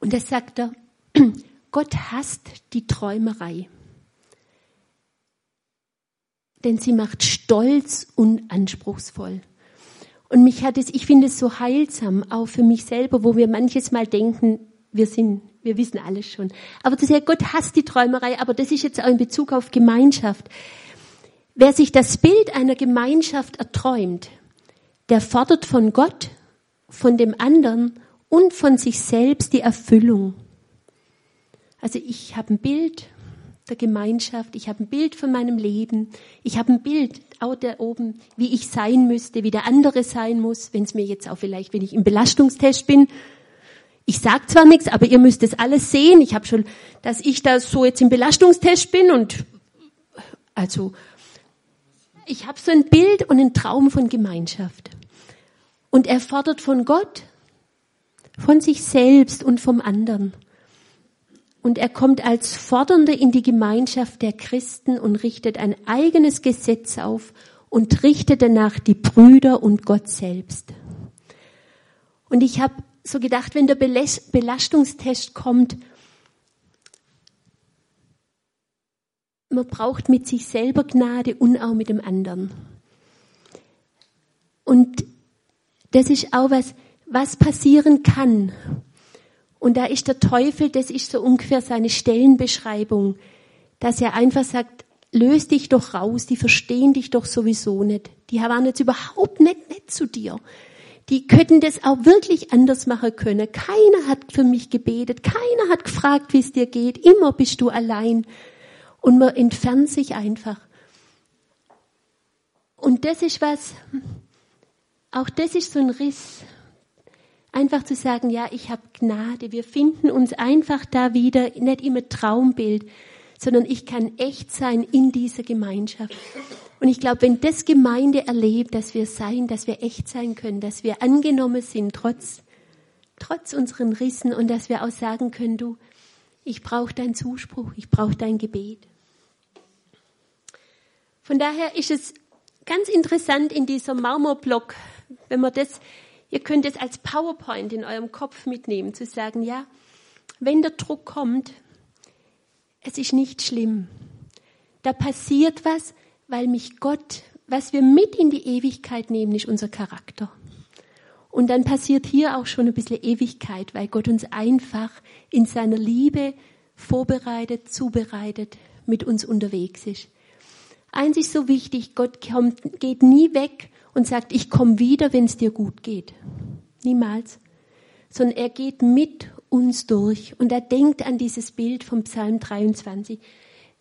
Und 0.00 0.12
da 0.12 0.18
sagt 0.18 0.58
er, 0.58 0.72
Gott 1.70 1.94
hasst 1.94 2.40
die 2.72 2.88
Träumerei, 2.88 3.68
denn 6.64 6.78
sie 6.78 6.92
macht 6.92 7.22
stolz 7.22 8.06
und 8.14 8.50
anspruchsvoll. 8.50 9.40
Und 10.28 10.44
mich 10.44 10.64
hat 10.64 10.78
es, 10.78 10.88
ich 10.88 11.06
finde 11.06 11.26
es 11.26 11.38
so 11.38 11.58
heilsam, 11.58 12.24
auch 12.30 12.46
für 12.46 12.62
mich 12.62 12.84
selber, 12.84 13.22
wo 13.22 13.36
wir 13.36 13.48
manches 13.48 13.92
Mal 13.92 14.06
denken, 14.06 14.60
wir 14.90 15.06
sind, 15.06 15.42
wir 15.62 15.76
wissen 15.76 15.98
alles 15.98 16.26
schon. 16.26 16.52
Aber 16.82 16.96
das 16.96 17.08
ja, 17.08 17.20
Gott 17.20 17.52
hasst 17.52 17.76
die 17.76 17.84
Träumerei, 17.84 18.40
aber 18.40 18.54
das 18.54 18.72
ist 18.72 18.82
jetzt 18.82 19.02
auch 19.02 19.08
in 19.08 19.18
Bezug 19.18 19.52
auf 19.52 19.70
Gemeinschaft. 19.70 20.48
Wer 21.54 21.72
sich 21.74 21.92
das 21.92 22.16
Bild 22.16 22.54
einer 22.56 22.74
Gemeinschaft 22.74 23.58
erträumt, 23.58 24.30
der 25.10 25.20
fordert 25.20 25.66
von 25.66 25.92
Gott, 25.92 26.30
von 26.88 27.18
dem 27.18 27.34
anderen 27.38 28.00
und 28.28 28.54
von 28.54 28.78
sich 28.78 29.00
selbst 29.00 29.52
die 29.52 29.60
Erfüllung. 29.60 30.34
Also 31.82 31.98
ich 31.98 32.36
habe 32.36 32.54
ein 32.54 32.58
Bild 32.58 33.08
der 33.68 33.76
Gemeinschaft, 33.76 34.56
ich 34.56 34.68
habe 34.68 34.82
ein 34.82 34.88
Bild 34.88 35.14
von 35.14 35.30
meinem 35.30 35.56
Leben, 35.56 36.10
ich 36.42 36.58
habe 36.58 36.72
ein 36.72 36.82
Bild 36.82 37.20
auch 37.40 37.54
da 37.54 37.74
oben, 37.78 38.20
wie 38.36 38.52
ich 38.52 38.68
sein 38.68 39.06
müsste, 39.06 39.44
wie 39.44 39.50
der 39.50 39.66
andere 39.66 40.02
sein 40.02 40.40
muss, 40.40 40.72
wenn 40.72 40.82
es 40.82 40.94
mir 40.94 41.04
jetzt 41.04 41.28
auch 41.28 41.38
vielleicht, 41.38 41.72
wenn 41.72 41.82
ich 41.82 41.92
im 41.92 42.04
Belastungstest 42.04 42.86
bin. 42.86 43.08
Ich 44.04 44.18
sag 44.18 44.50
zwar 44.50 44.64
nichts, 44.64 44.88
aber 44.88 45.06
ihr 45.06 45.18
müsst 45.18 45.42
es 45.42 45.58
alles 45.58 45.92
sehen. 45.92 46.20
Ich 46.20 46.34
habe 46.34 46.46
schon, 46.46 46.64
dass 47.02 47.20
ich 47.20 47.42
da 47.42 47.60
so 47.60 47.84
jetzt 47.84 48.00
im 48.00 48.08
Belastungstest 48.08 48.90
bin 48.90 49.10
und 49.12 49.44
also 50.54 50.92
ich 52.26 52.46
habe 52.46 52.58
so 52.58 52.70
ein 52.70 52.84
Bild 52.84 53.28
und 53.28 53.38
einen 53.38 53.54
Traum 53.54 53.90
von 53.90 54.08
Gemeinschaft. 54.08 54.90
Und 55.90 56.06
er 56.06 56.20
fordert 56.20 56.60
von 56.60 56.84
Gott, 56.84 57.22
von 58.38 58.60
sich 58.60 58.82
selbst 58.82 59.44
und 59.44 59.60
vom 59.60 59.80
anderen. 59.80 60.32
Und 61.62 61.78
er 61.78 61.88
kommt 61.88 62.24
als 62.24 62.56
Fordernder 62.56 63.16
in 63.16 63.30
die 63.30 63.42
Gemeinschaft 63.42 64.20
der 64.20 64.32
Christen 64.32 64.98
und 64.98 65.22
richtet 65.22 65.58
ein 65.58 65.76
eigenes 65.86 66.42
Gesetz 66.42 66.98
auf 66.98 67.32
und 67.68 68.02
richtet 68.02 68.42
danach 68.42 68.80
die 68.80 68.94
Brüder 68.94 69.62
und 69.62 69.86
Gott 69.86 70.08
selbst. 70.08 70.74
Und 72.28 72.42
ich 72.42 72.60
habe 72.60 72.74
so 73.04 73.20
gedacht, 73.20 73.54
wenn 73.54 73.66
der 73.66 73.76
Belastungstest 73.76 75.34
kommt, 75.34 75.76
man 79.48 79.66
braucht 79.66 80.08
mit 80.08 80.26
sich 80.26 80.46
selber 80.46 80.84
Gnade 80.84 81.34
und 81.34 81.58
auch 81.58 81.74
mit 81.74 81.88
dem 81.88 82.00
anderen. 82.00 82.50
Und 84.64 85.04
das 85.90 86.08
ist 86.10 86.32
auch 86.32 86.50
was, 86.50 86.74
was 87.06 87.36
passieren 87.36 88.02
kann, 88.02 88.52
und 89.62 89.76
da 89.76 89.84
ist 89.84 90.08
der 90.08 90.18
Teufel, 90.18 90.70
das 90.70 90.90
ist 90.90 91.12
so 91.12 91.20
ungefähr 91.20 91.62
seine 91.62 91.88
Stellenbeschreibung, 91.88 93.14
dass 93.78 94.00
er 94.00 94.14
einfach 94.14 94.42
sagt, 94.42 94.84
löst 95.12 95.52
dich 95.52 95.68
doch 95.68 95.94
raus, 95.94 96.26
die 96.26 96.34
verstehen 96.34 96.94
dich 96.94 97.10
doch 97.10 97.24
sowieso 97.24 97.84
nicht. 97.84 98.10
Die 98.30 98.40
waren 98.40 98.66
jetzt 98.66 98.80
überhaupt 98.80 99.38
nicht 99.38 99.68
nett 99.70 99.88
zu 99.88 100.06
dir. 100.06 100.40
Die 101.10 101.28
könnten 101.28 101.60
das 101.60 101.84
auch 101.84 102.04
wirklich 102.04 102.52
anders 102.52 102.88
machen 102.88 103.14
können. 103.14 103.52
Keiner 103.52 104.08
hat 104.08 104.32
für 104.32 104.42
mich 104.42 104.68
gebetet, 104.68 105.22
keiner 105.22 105.70
hat 105.70 105.84
gefragt, 105.84 106.32
wie 106.32 106.40
es 106.40 106.50
dir 106.50 106.66
geht. 106.66 106.98
Immer 106.98 107.32
bist 107.32 107.60
du 107.60 107.68
allein. 107.68 108.26
Und 109.00 109.18
man 109.20 109.36
entfernt 109.36 109.88
sich 109.88 110.16
einfach. 110.16 110.58
Und 112.74 113.04
das 113.04 113.22
ist 113.22 113.40
was, 113.40 113.74
auch 115.12 115.30
das 115.30 115.54
ist 115.54 115.72
so 115.72 115.78
ein 115.78 115.90
Riss, 115.90 116.40
Einfach 117.52 117.82
zu 117.82 117.94
sagen, 117.94 118.30
ja, 118.30 118.48
ich 118.50 118.70
habe 118.70 118.82
Gnade. 118.98 119.52
Wir 119.52 119.62
finden 119.62 120.10
uns 120.10 120.32
einfach 120.32 120.86
da 120.86 121.12
wieder, 121.12 121.50
nicht 121.50 121.82
immer 121.82 122.08
Traumbild, 122.08 122.88
sondern 123.38 123.66
ich 123.66 123.84
kann 123.84 124.16
echt 124.18 124.50
sein 124.50 124.82
in 124.82 125.12
dieser 125.12 125.42
Gemeinschaft. 125.42 126.14
Und 126.80 126.88
ich 126.88 126.98
glaube, 126.98 127.22
wenn 127.22 127.40
das 127.40 127.64
Gemeinde 127.64 128.26
erlebt, 128.26 128.74
dass 128.74 128.94
wir 128.94 129.06
sein, 129.06 129.46
dass 129.48 129.66
wir 129.66 129.82
echt 129.82 130.08
sein 130.08 130.34
können, 130.34 130.60
dass 130.60 130.82
wir 130.82 131.02
angenommen 131.02 131.60
sind, 131.60 131.92
trotz, 131.92 132.42
trotz 133.18 133.52
unseren 133.52 133.92
Rissen 133.92 134.32
und 134.32 134.48
dass 134.48 134.68
wir 134.68 134.82
auch 134.82 134.90
sagen 134.90 135.30
können, 135.30 135.58
du, 135.58 135.76
ich 136.44 136.62
brauche 136.62 136.94
deinen 136.94 137.14
Zuspruch, 137.14 137.70
ich 137.76 137.90
brauche 137.90 138.16
dein 138.16 138.38
Gebet. 138.38 138.88
Von 141.22 141.38
daher 141.38 141.76
ist 141.76 141.90
es 141.90 142.14
ganz 142.64 142.88
interessant 142.88 143.52
in 143.52 143.66
dieser 143.66 143.94
Marmorblock, 143.94 144.74
wenn 145.28 145.40
man 145.40 145.52
das 145.52 145.80
Ihr 146.32 146.40
könnt 146.40 146.64
es 146.64 146.78
als 146.78 146.96
PowerPoint 146.96 147.74
in 147.74 147.84
eurem 147.84 148.10
Kopf 148.10 148.46
mitnehmen, 148.46 148.94
zu 148.94 149.04
sagen, 149.04 149.42
ja, 149.42 149.66
wenn 150.40 150.62
der 150.62 150.70
Druck 150.70 151.04
kommt, 151.04 151.52
es 152.80 152.96
ist 152.96 153.12
nicht 153.12 153.42
schlimm. 153.42 153.86
Da 154.82 154.94
passiert 154.94 155.66
was, 155.66 155.92
weil 156.28 156.48
mich 156.48 156.80
Gott, 156.80 157.22
was 157.48 157.74
wir 157.74 157.82
mit 157.82 158.16
in 158.16 158.30
die 158.30 158.46
Ewigkeit 158.46 159.10
nehmen, 159.10 159.34
ist 159.34 159.44
unser 159.44 159.68
Charakter. 159.68 160.32
Und 161.28 161.48
dann 161.48 161.64
passiert 161.64 162.06
hier 162.06 162.38
auch 162.38 162.46
schon 162.46 162.66
ein 162.66 162.72
bisschen 162.72 163.02
Ewigkeit, 163.02 163.74
weil 163.74 163.88
Gott 163.88 164.08
uns 164.08 164.24
einfach 164.32 164.90
in 165.28 165.44
seiner 165.44 165.76
Liebe 165.76 166.32
vorbereitet, 166.74 167.70
zubereitet, 167.70 168.56
mit 168.86 169.04
uns 169.04 169.26
unterwegs 169.26 169.86
ist. 169.86 170.08
Eins 170.92 171.18
ist 171.18 171.32
so 171.32 171.46
wichtig, 171.46 171.94
Gott 171.94 172.26
kommt, 172.26 172.80
geht 172.80 173.02
nie 173.02 173.34
weg 173.34 173.68
und 173.94 174.06
sagt, 174.06 174.32
ich 174.32 174.50
komme 174.50 174.78
wieder, 174.78 175.12
wenn 175.12 175.24
es 175.24 175.36
dir 175.36 175.50
gut 175.50 175.82
geht. 175.82 176.14
Niemals. 176.82 177.38
Sondern 178.10 178.36
er 178.36 178.48
geht 178.48 178.82
mit 178.82 179.30
uns 179.48 179.86
durch 179.86 180.34
und 180.38 180.52
er 180.52 180.60
denkt 180.60 181.06
an 181.06 181.18
dieses 181.18 181.52
Bild 181.52 181.84
vom 181.84 182.04
Psalm 182.04 182.40
23. 182.40 183.18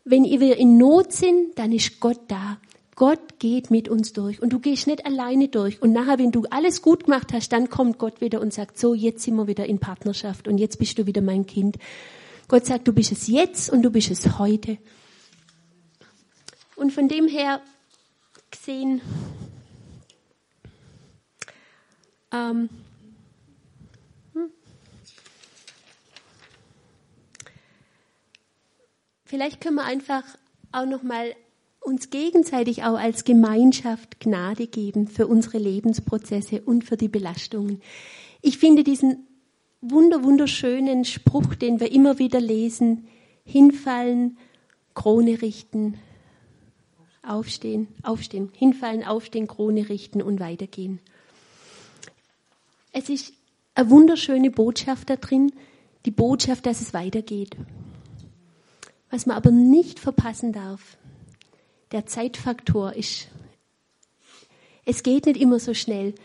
Wenn 0.03 0.23
wir 0.23 0.57
in 0.57 0.77
Not 0.77 1.13
sind, 1.13 1.57
dann 1.57 1.71
ist 1.71 1.99
Gott 1.99 2.19
da. 2.27 2.57
Gott 2.95 3.39
geht 3.39 3.71
mit 3.71 3.89
uns 3.89 4.13
durch 4.13 4.41
und 4.41 4.51
du 4.51 4.59
gehst 4.59 4.85
nicht 4.87 5.05
alleine 5.05 5.47
durch. 5.47 5.81
Und 5.81 5.93
nachher, 5.93 6.19
wenn 6.19 6.31
du 6.31 6.43
alles 6.49 6.81
gut 6.81 7.05
gemacht 7.05 7.33
hast, 7.33 7.51
dann 7.51 7.69
kommt 7.69 7.97
Gott 7.97 8.21
wieder 8.21 8.41
und 8.41 8.53
sagt, 8.53 8.77
so, 8.77 8.93
jetzt 8.93 9.23
sind 9.23 9.35
wir 9.35 9.47
wieder 9.47 9.65
in 9.65 9.79
Partnerschaft 9.79 10.47
und 10.47 10.57
jetzt 10.57 10.77
bist 10.77 10.97
du 10.97 11.07
wieder 11.07 11.21
mein 11.21 11.45
Kind. 11.45 11.77
Gott 12.47 12.65
sagt, 12.65 12.87
du 12.87 12.93
bist 12.93 13.11
es 13.11 13.27
jetzt 13.27 13.69
und 13.69 13.81
du 13.81 13.91
bist 13.91 14.11
es 14.11 14.37
heute. 14.37 14.77
Und 16.75 16.91
von 16.91 17.07
dem 17.07 17.27
her 17.27 17.61
gesehen, 18.51 19.01
ähm, 22.31 22.69
hm. 24.33 24.49
Vielleicht 29.25 29.61
können 29.61 29.75
wir 29.75 29.85
einfach 29.85 30.23
auch 30.71 30.85
noch 30.85 31.03
mal 31.03 31.35
uns 31.81 32.09
gegenseitig 32.09 32.83
auch 32.83 32.97
als 32.97 33.23
Gemeinschaft 33.23 34.19
Gnade 34.19 34.67
geben 34.67 35.07
für 35.07 35.27
unsere 35.27 35.57
Lebensprozesse 35.57 36.61
und 36.61 36.83
für 36.83 36.95
die 36.95 37.07
Belastungen. 37.07 37.81
Ich 38.41 38.57
finde 38.59 38.83
diesen 38.83 39.27
wunder, 39.81 40.23
wunderschönen 40.23 41.05
Spruch, 41.05 41.55
den 41.55 41.79
wir 41.79 41.91
immer 41.91 42.19
wieder 42.19 42.39
lesen, 42.39 43.07
hinfallen, 43.43 44.37
Krone 44.93 45.41
richten, 45.41 45.97
aufstehen, 47.23 47.87
aufstehen, 48.03 48.49
hinfallen, 48.53 49.03
aufstehen, 49.03 49.47
Krone 49.47 49.89
richten 49.89 50.21
und 50.21 50.39
weitergehen. 50.39 50.99
Es 52.91 53.09
ist 53.09 53.33
eine 53.75 53.89
wunderschöne 53.89 54.51
Botschaft 54.51 55.09
da 55.09 55.15
drin, 55.15 55.51
die 56.05 56.11
Botschaft, 56.11 56.65
dass 56.65 56.81
es 56.81 56.93
weitergeht. 56.93 57.55
Was 59.09 59.25
man 59.25 59.37
aber 59.37 59.51
nicht 59.51 59.99
verpassen 59.99 60.51
darf, 60.51 60.97
der 61.91 62.05
Zeitfaktor 62.05 62.93
ist, 62.93 63.27
es 64.85 65.03
geht 65.03 65.25
nicht 65.25 65.39
immer 65.39 65.59
so 65.59 65.73
schnell. 65.73 66.15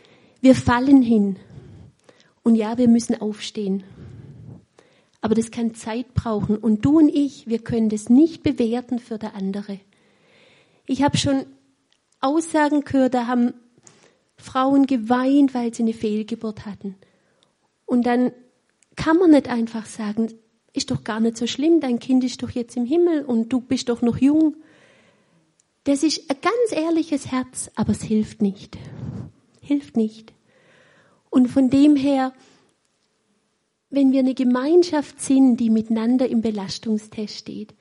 Wir 0.41 0.55
fallen 0.55 1.03
hin. 1.03 1.37
Und 2.43 2.55
ja, 2.55 2.79
wir 2.79 2.89
müssen 2.89 3.21
aufstehen. 3.21 3.85
Aber 5.21 5.35
das 5.35 5.51
kann 5.51 5.75
Zeit 5.75 6.15
brauchen. 6.15 6.57
Und 6.57 6.85
du 6.85 6.99
und 6.99 7.09
ich, 7.09 7.47
wir 7.47 7.59
können 7.59 7.89
das 7.89 8.09
nicht 8.09 8.43
bewerten 8.43 8.99
für 8.99 9.19
der 9.19 9.35
andere. 9.35 9.81
Ich 10.87 11.03
habe 11.03 11.17
schon 11.17 11.45
Aussagen 12.21 12.83
gehört, 12.83 13.15
da 13.15 13.27
haben 13.27 13.55
Frauen 14.37 14.87
geweint, 14.87 15.55
weil 15.55 15.75
sie 15.75 15.83
eine 15.83 15.94
Fehlgeburt 15.94 16.66
hatten. 16.66 16.96
Und 17.85 18.07
dann 18.07 18.33
kann 18.96 19.18
man 19.18 19.31
nicht 19.31 19.49
einfach 19.49 19.87
sagen, 19.87 20.33
ist 20.72 20.90
doch 20.90 21.05
gar 21.05 21.20
nicht 21.20 21.37
so 21.37 21.46
schlimm, 21.46 21.81
dein 21.81 21.99
Kind 21.99 22.25
ist 22.25 22.42
doch 22.42 22.51
jetzt 22.51 22.77
im 22.77 22.85
Himmel 22.85 23.25
und 23.25 23.53
du 23.53 23.61
bist 23.61 23.88
doch 23.88 24.03
noch 24.03 24.18
jung. 24.18 24.57
Das 25.85 26.03
ist 26.03 26.31
ein 26.31 26.37
ganz 26.42 26.72
ehrliches 26.72 27.31
Herz, 27.31 27.70
aber 27.77 27.92
es 27.92 28.03
hilft 28.03 28.42
nicht. 28.42 28.77
Hilft 29.61 29.96
nicht. 29.96 30.33
Und 31.31 31.49
von 31.49 31.70
dem 31.70 31.96
her, 31.96 32.33
wenn 33.88 34.12
wir 34.12 34.20
eine 34.20 34.35
Gemeinschaft 34.35 35.20
sind, 35.20 35.59
die 35.59 35.70
miteinander 35.70 36.29
im 36.29 36.40
Belastungstest 36.40 37.37
steht, 37.37 37.75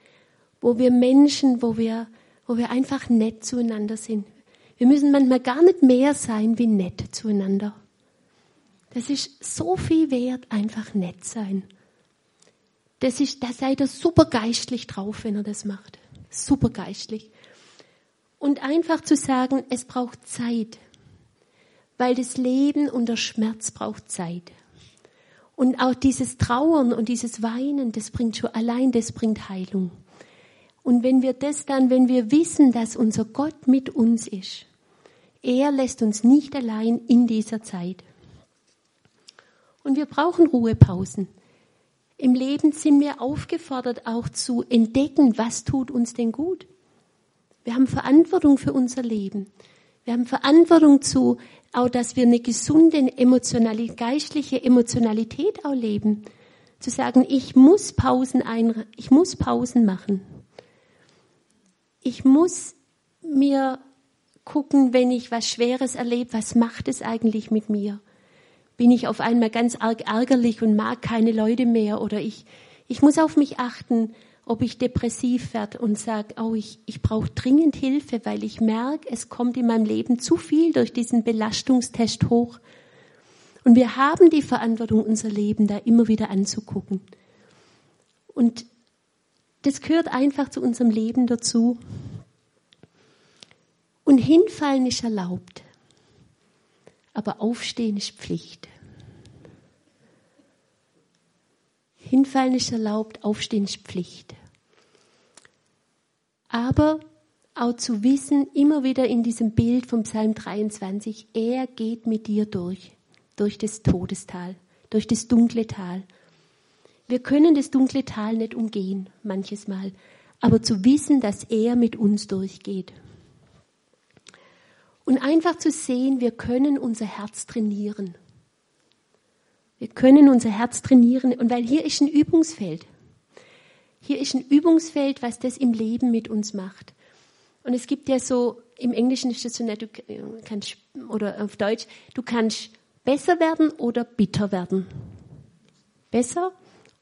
wo 0.61 0.77
wir 0.77 0.91
Menschen, 0.91 1.61
wo 1.61 1.77
wir, 1.77 2.07
wo 2.45 2.57
wir 2.57 2.69
einfach 2.69 3.09
nett 3.09 3.43
zueinander 3.43 3.97
sind. 3.97 4.25
Wir 4.77 4.87
müssen 4.87 5.11
manchmal 5.11 5.39
gar 5.39 5.61
nicht 5.63 5.81
mehr 5.81 6.13
sein 6.13 6.57
wie 6.57 6.67
nett 6.67 7.03
zueinander. 7.11 7.73
Das 8.93 9.09
ist 9.09 9.43
so 9.43 9.75
viel 9.75 10.11
wert, 10.11 10.45
einfach 10.49 10.93
nett 10.93 11.23
sein. 11.23 11.63
Das 12.99 13.19
ist, 13.19 13.43
da 13.43 13.51
seid 13.51 13.81
ihr 13.81 13.87
super 13.87 14.25
geistlich 14.25 14.87
drauf, 14.87 15.23
wenn 15.23 15.35
er 15.35 15.43
das 15.43 15.65
macht. 15.65 15.99
Super 16.29 16.69
geistlich. 16.69 17.29
Und 18.39 18.63
einfach 18.63 19.01
zu 19.01 19.15
sagen, 19.15 19.63
es 19.69 19.85
braucht 19.85 20.27
Zeit. 20.27 20.77
Weil 21.97 22.15
das 22.15 22.37
Leben 22.37 22.89
und 22.89 23.07
der 23.07 23.17
Schmerz 23.17 23.71
braucht 23.71 24.09
Zeit. 24.09 24.51
Und 25.55 25.79
auch 25.79 25.95
dieses 25.95 26.37
Trauern 26.37 26.91
und 26.91 27.07
dieses 27.07 27.41
Weinen, 27.41 27.91
das 27.93 28.11
bringt 28.11 28.37
schon 28.37 28.49
allein, 28.51 28.91
das 28.91 29.13
bringt 29.13 29.47
Heilung. 29.49 29.91
Und 30.85 31.01
wenn 31.01 31.23
wir 31.23 31.33
das 31.33 31.65
dann, 31.65 31.89
wenn 31.89 32.07
wir 32.07 32.29
wissen, 32.29 32.71
dass 32.71 32.95
unser 32.95 33.25
Gott 33.25 33.67
mit 33.67 33.89
uns 33.89 34.27
ist, 34.27 34.67
er 35.41 35.71
lässt 35.71 36.03
uns 36.03 36.23
nicht 36.23 36.55
allein 36.55 36.99
in 37.07 37.25
dieser 37.25 37.63
Zeit. 37.63 38.03
Und 39.83 39.95
wir 39.95 40.05
brauchen 40.05 40.45
Ruhepausen. 40.45 41.27
Im 42.17 42.35
Leben 42.35 42.71
sind 42.71 42.99
wir 42.99 43.19
aufgefordert, 43.19 44.05
auch 44.05 44.29
zu 44.29 44.63
entdecken, 44.69 45.39
was 45.39 45.63
tut 45.63 45.89
uns 45.89 46.13
denn 46.13 46.31
gut. 46.31 46.67
Wir 47.63 47.73
haben 47.73 47.87
Verantwortung 47.87 48.59
für 48.59 48.71
unser 48.71 49.01
Leben. 49.01 49.47
Wir 50.03 50.13
haben 50.13 50.27
Verantwortung 50.27 51.01
zu, 51.01 51.37
auch 51.73 51.89
dass 51.89 52.15
wir 52.15 52.27
eine 52.27 52.41
gesunde 52.41 53.17
emotionale, 53.17 53.87
geistliche 53.87 54.63
Emotionalität 54.63 55.65
auch 55.65 55.73
leben. 55.73 56.25
Zu 56.79 56.91
sagen, 56.91 57.25
ich 57.27 57.55
muss 57.55 57.93
Pausen 57.93 58.43
ein, 58.43 58.85
ich 58.95 59.09
muss 59.09 59.35
Pausen 59.35 59.83
machen. 59.83 60.21
Ich 62.05 62.23
muss 62.23 62.75
mir 63.21 63.79
gucken, 64.45 64.93
wenn 64.93 65.11
ich 65.11 65.29
was 65.31 65.49
Schweres 65.49 65.95
erlebe, 65.95 66.31
was 66.31 66.55
macht 66.55 66.87
es 66.87 67.01
eigentlich 67.01 67.51
mit 67.51 67.69
mir? 67.69 67.99
bin 68.77 68.91
ich 68.91 69.07
auf 69.07 69.19
einmal 69.19 69.49
ganz 69.49 69.75
arg 69.75 70.07
ärgerlich 70.07 70.61
und 70.61 70.75
mag 70.75 71.01
keine 71.01 71.31
Leute 71.31 71.65
mehr 71.65 72.01
oder 72.01 72.19
ich, 72.19 72.45
ich 72.87 73.01
muss 73.01 73.17
auf 73.17 73.37
mich 73.37 73.59
achten, 73.59 74.13
ob 74.45 74.61
ich 74.61 74.77
depressiv 74.77 75.53
werde 75.53 75.79
und 75.79 75.97
sage, 75.97 76.35
oh, 76.39 76.53
ich, 76.53 76.79
ich 76.85 77.01
brauche 77.01 77.29
dringend 77.31 77.75
Hilfe, 77.75 78.21
weil 78.25 78.43
ich 78.43 78.61
merke, 78.61 79.09
es 79.11 79.29
kommt 79.29 79.57
in 79.57 79.67
meinem 79.67 79.85
Leben 79.85 80.19
zu 80.19 80.37
viel 80.37 80.71
durch 80.71 80.93
diesen 80.93 81.23
Belastungstest 81.23 82.29
hoch. 82.29 82.59
Und 83.63 83.75
wir 83.75 83.95
haben 83.95 84.29
die 84.29 84.43
Verantwortung, 84.43 85.03
unser 85.03 85.29
Leben 85.29 85.65
da 85.65 85.77
immer 85.77 86.07
wieder 86.07 86.29
anzugucken. 86.29 87.01
Und 88.27 88.67
das 89.65 89.81
gehört 89.81 90.07
einfach 90.07 90.49
zu 90.49 90.61
unserem 90.61 90.89
Leben 90.89 91.27
dazu. 91.27 91.77
Und 94.03 94.17
hinfallen 94.19 94.85
ist 94.85 95.03
erlaubt 95.03 95.65
aber 97.15 97.41
aufstehen 97.41 97.97
ist 97.97 98.11
Pflicht. 98.11 98.67
Hinfallen 101.95 102.53
ist 102.53 102.71
erlaubt, 102.71 103.23
aufstehen 103.23 103.63
ist 103.63 103.77
Pflicht. 103.77 104.35
Aber 106.49 106.99
auch 107.55 107.77
zu 107.77 108.03
wissen, 108.03 108.47
immer 108.53 108.83
wieder 108.83 109.07
in 109.07 109.23
diesem 109.23 109.51
Bild 109.51 109.87
vom 109.87 110.03
Psalm 110.03 110.35
23, 110.35 111.29
er 111.33 111.67
geht 111.67 112.05
mit 112.05 112.27
dir 112.27 112.45
durch, 112.45 112.91
durch 113.37 113.57
das 113.57 113.81
Todestal, 113.81 114.55
durch 114.89 115.07
das 115.07 115.27
dunkle 115.27 115.65
Tal. 115.65 116.03
Wir 117.07 117.19
können 117.19 117.53
das 117.53 117.69
dunkle 117.69 118.03
Tal 118.03 118.35
nicht 118.35 118.55
umgehen, 118.55 119.09
manches 119.23 119.67
Mal, 119.67 119.91
aber 120.41 120.61
zu 120.61 120.83
wissen, 120.83 121.21
dass 121.21 121.43
er 121.43 121.75
mit 121.75 121.95
uns 121.95 122.27
durchgeht. 122.27 122.93
Und 125.05 125.19
einfach 125.19 125.57
zu 125.57 125.69
sehen, 125.69 126.19
wir 126.19 126.31
können 126.31 126.79
unser 126.79 127.05
Herz 127.05 127.45
trainieren. 127.45 128.15
Wir 129.77 129.87
können 129.87 130.29
unser 130.29 130.49
Herz 130.49 130.81
trainieren. 130.81 131.33
Und 131.33 131.51
weil 131.51 131.63
hier 131.63 131.85
ist 131.85 132.01
ein 132.01 132.07
Übungsfeld. 132.07 132.87
Hier 134.01 134.19
ist 134.19 134.33
ein 134.33 134.45
Übungsfeld, 134.47 135.21
was 135.21 135.37
das 135.37 135.57
im 135.57 135.73
Leben 135.73 136.09
mit 136.09 136.27
uns 136.27 136.55
macht. 136.55 136.93
Und 137.63 137.73
es 137.73 137.85
gibt 137.85 138.09
ja 138.09 138.19
so, 138.19 138.61
im 138.77 138.93
Englischen 138.93 139.29
ist 139.29 139.45
das 139.45 139.53
so 139.53 139.63
nett, 139.63 139.83
du 139.83 139.87
kannst, 140.43 140.77
oder 141.09 141.43
auf 141.43 141.55
Deutsch, 141.55 141.85
du 142.15 142.23
kannst 142.23 142.71
besser 143.03 143.39
werden 143.39 143.69
oder 143.71 144.03
bitter 144.03 144.51
werden. 144.51 144.87
Besser 146.09 146.51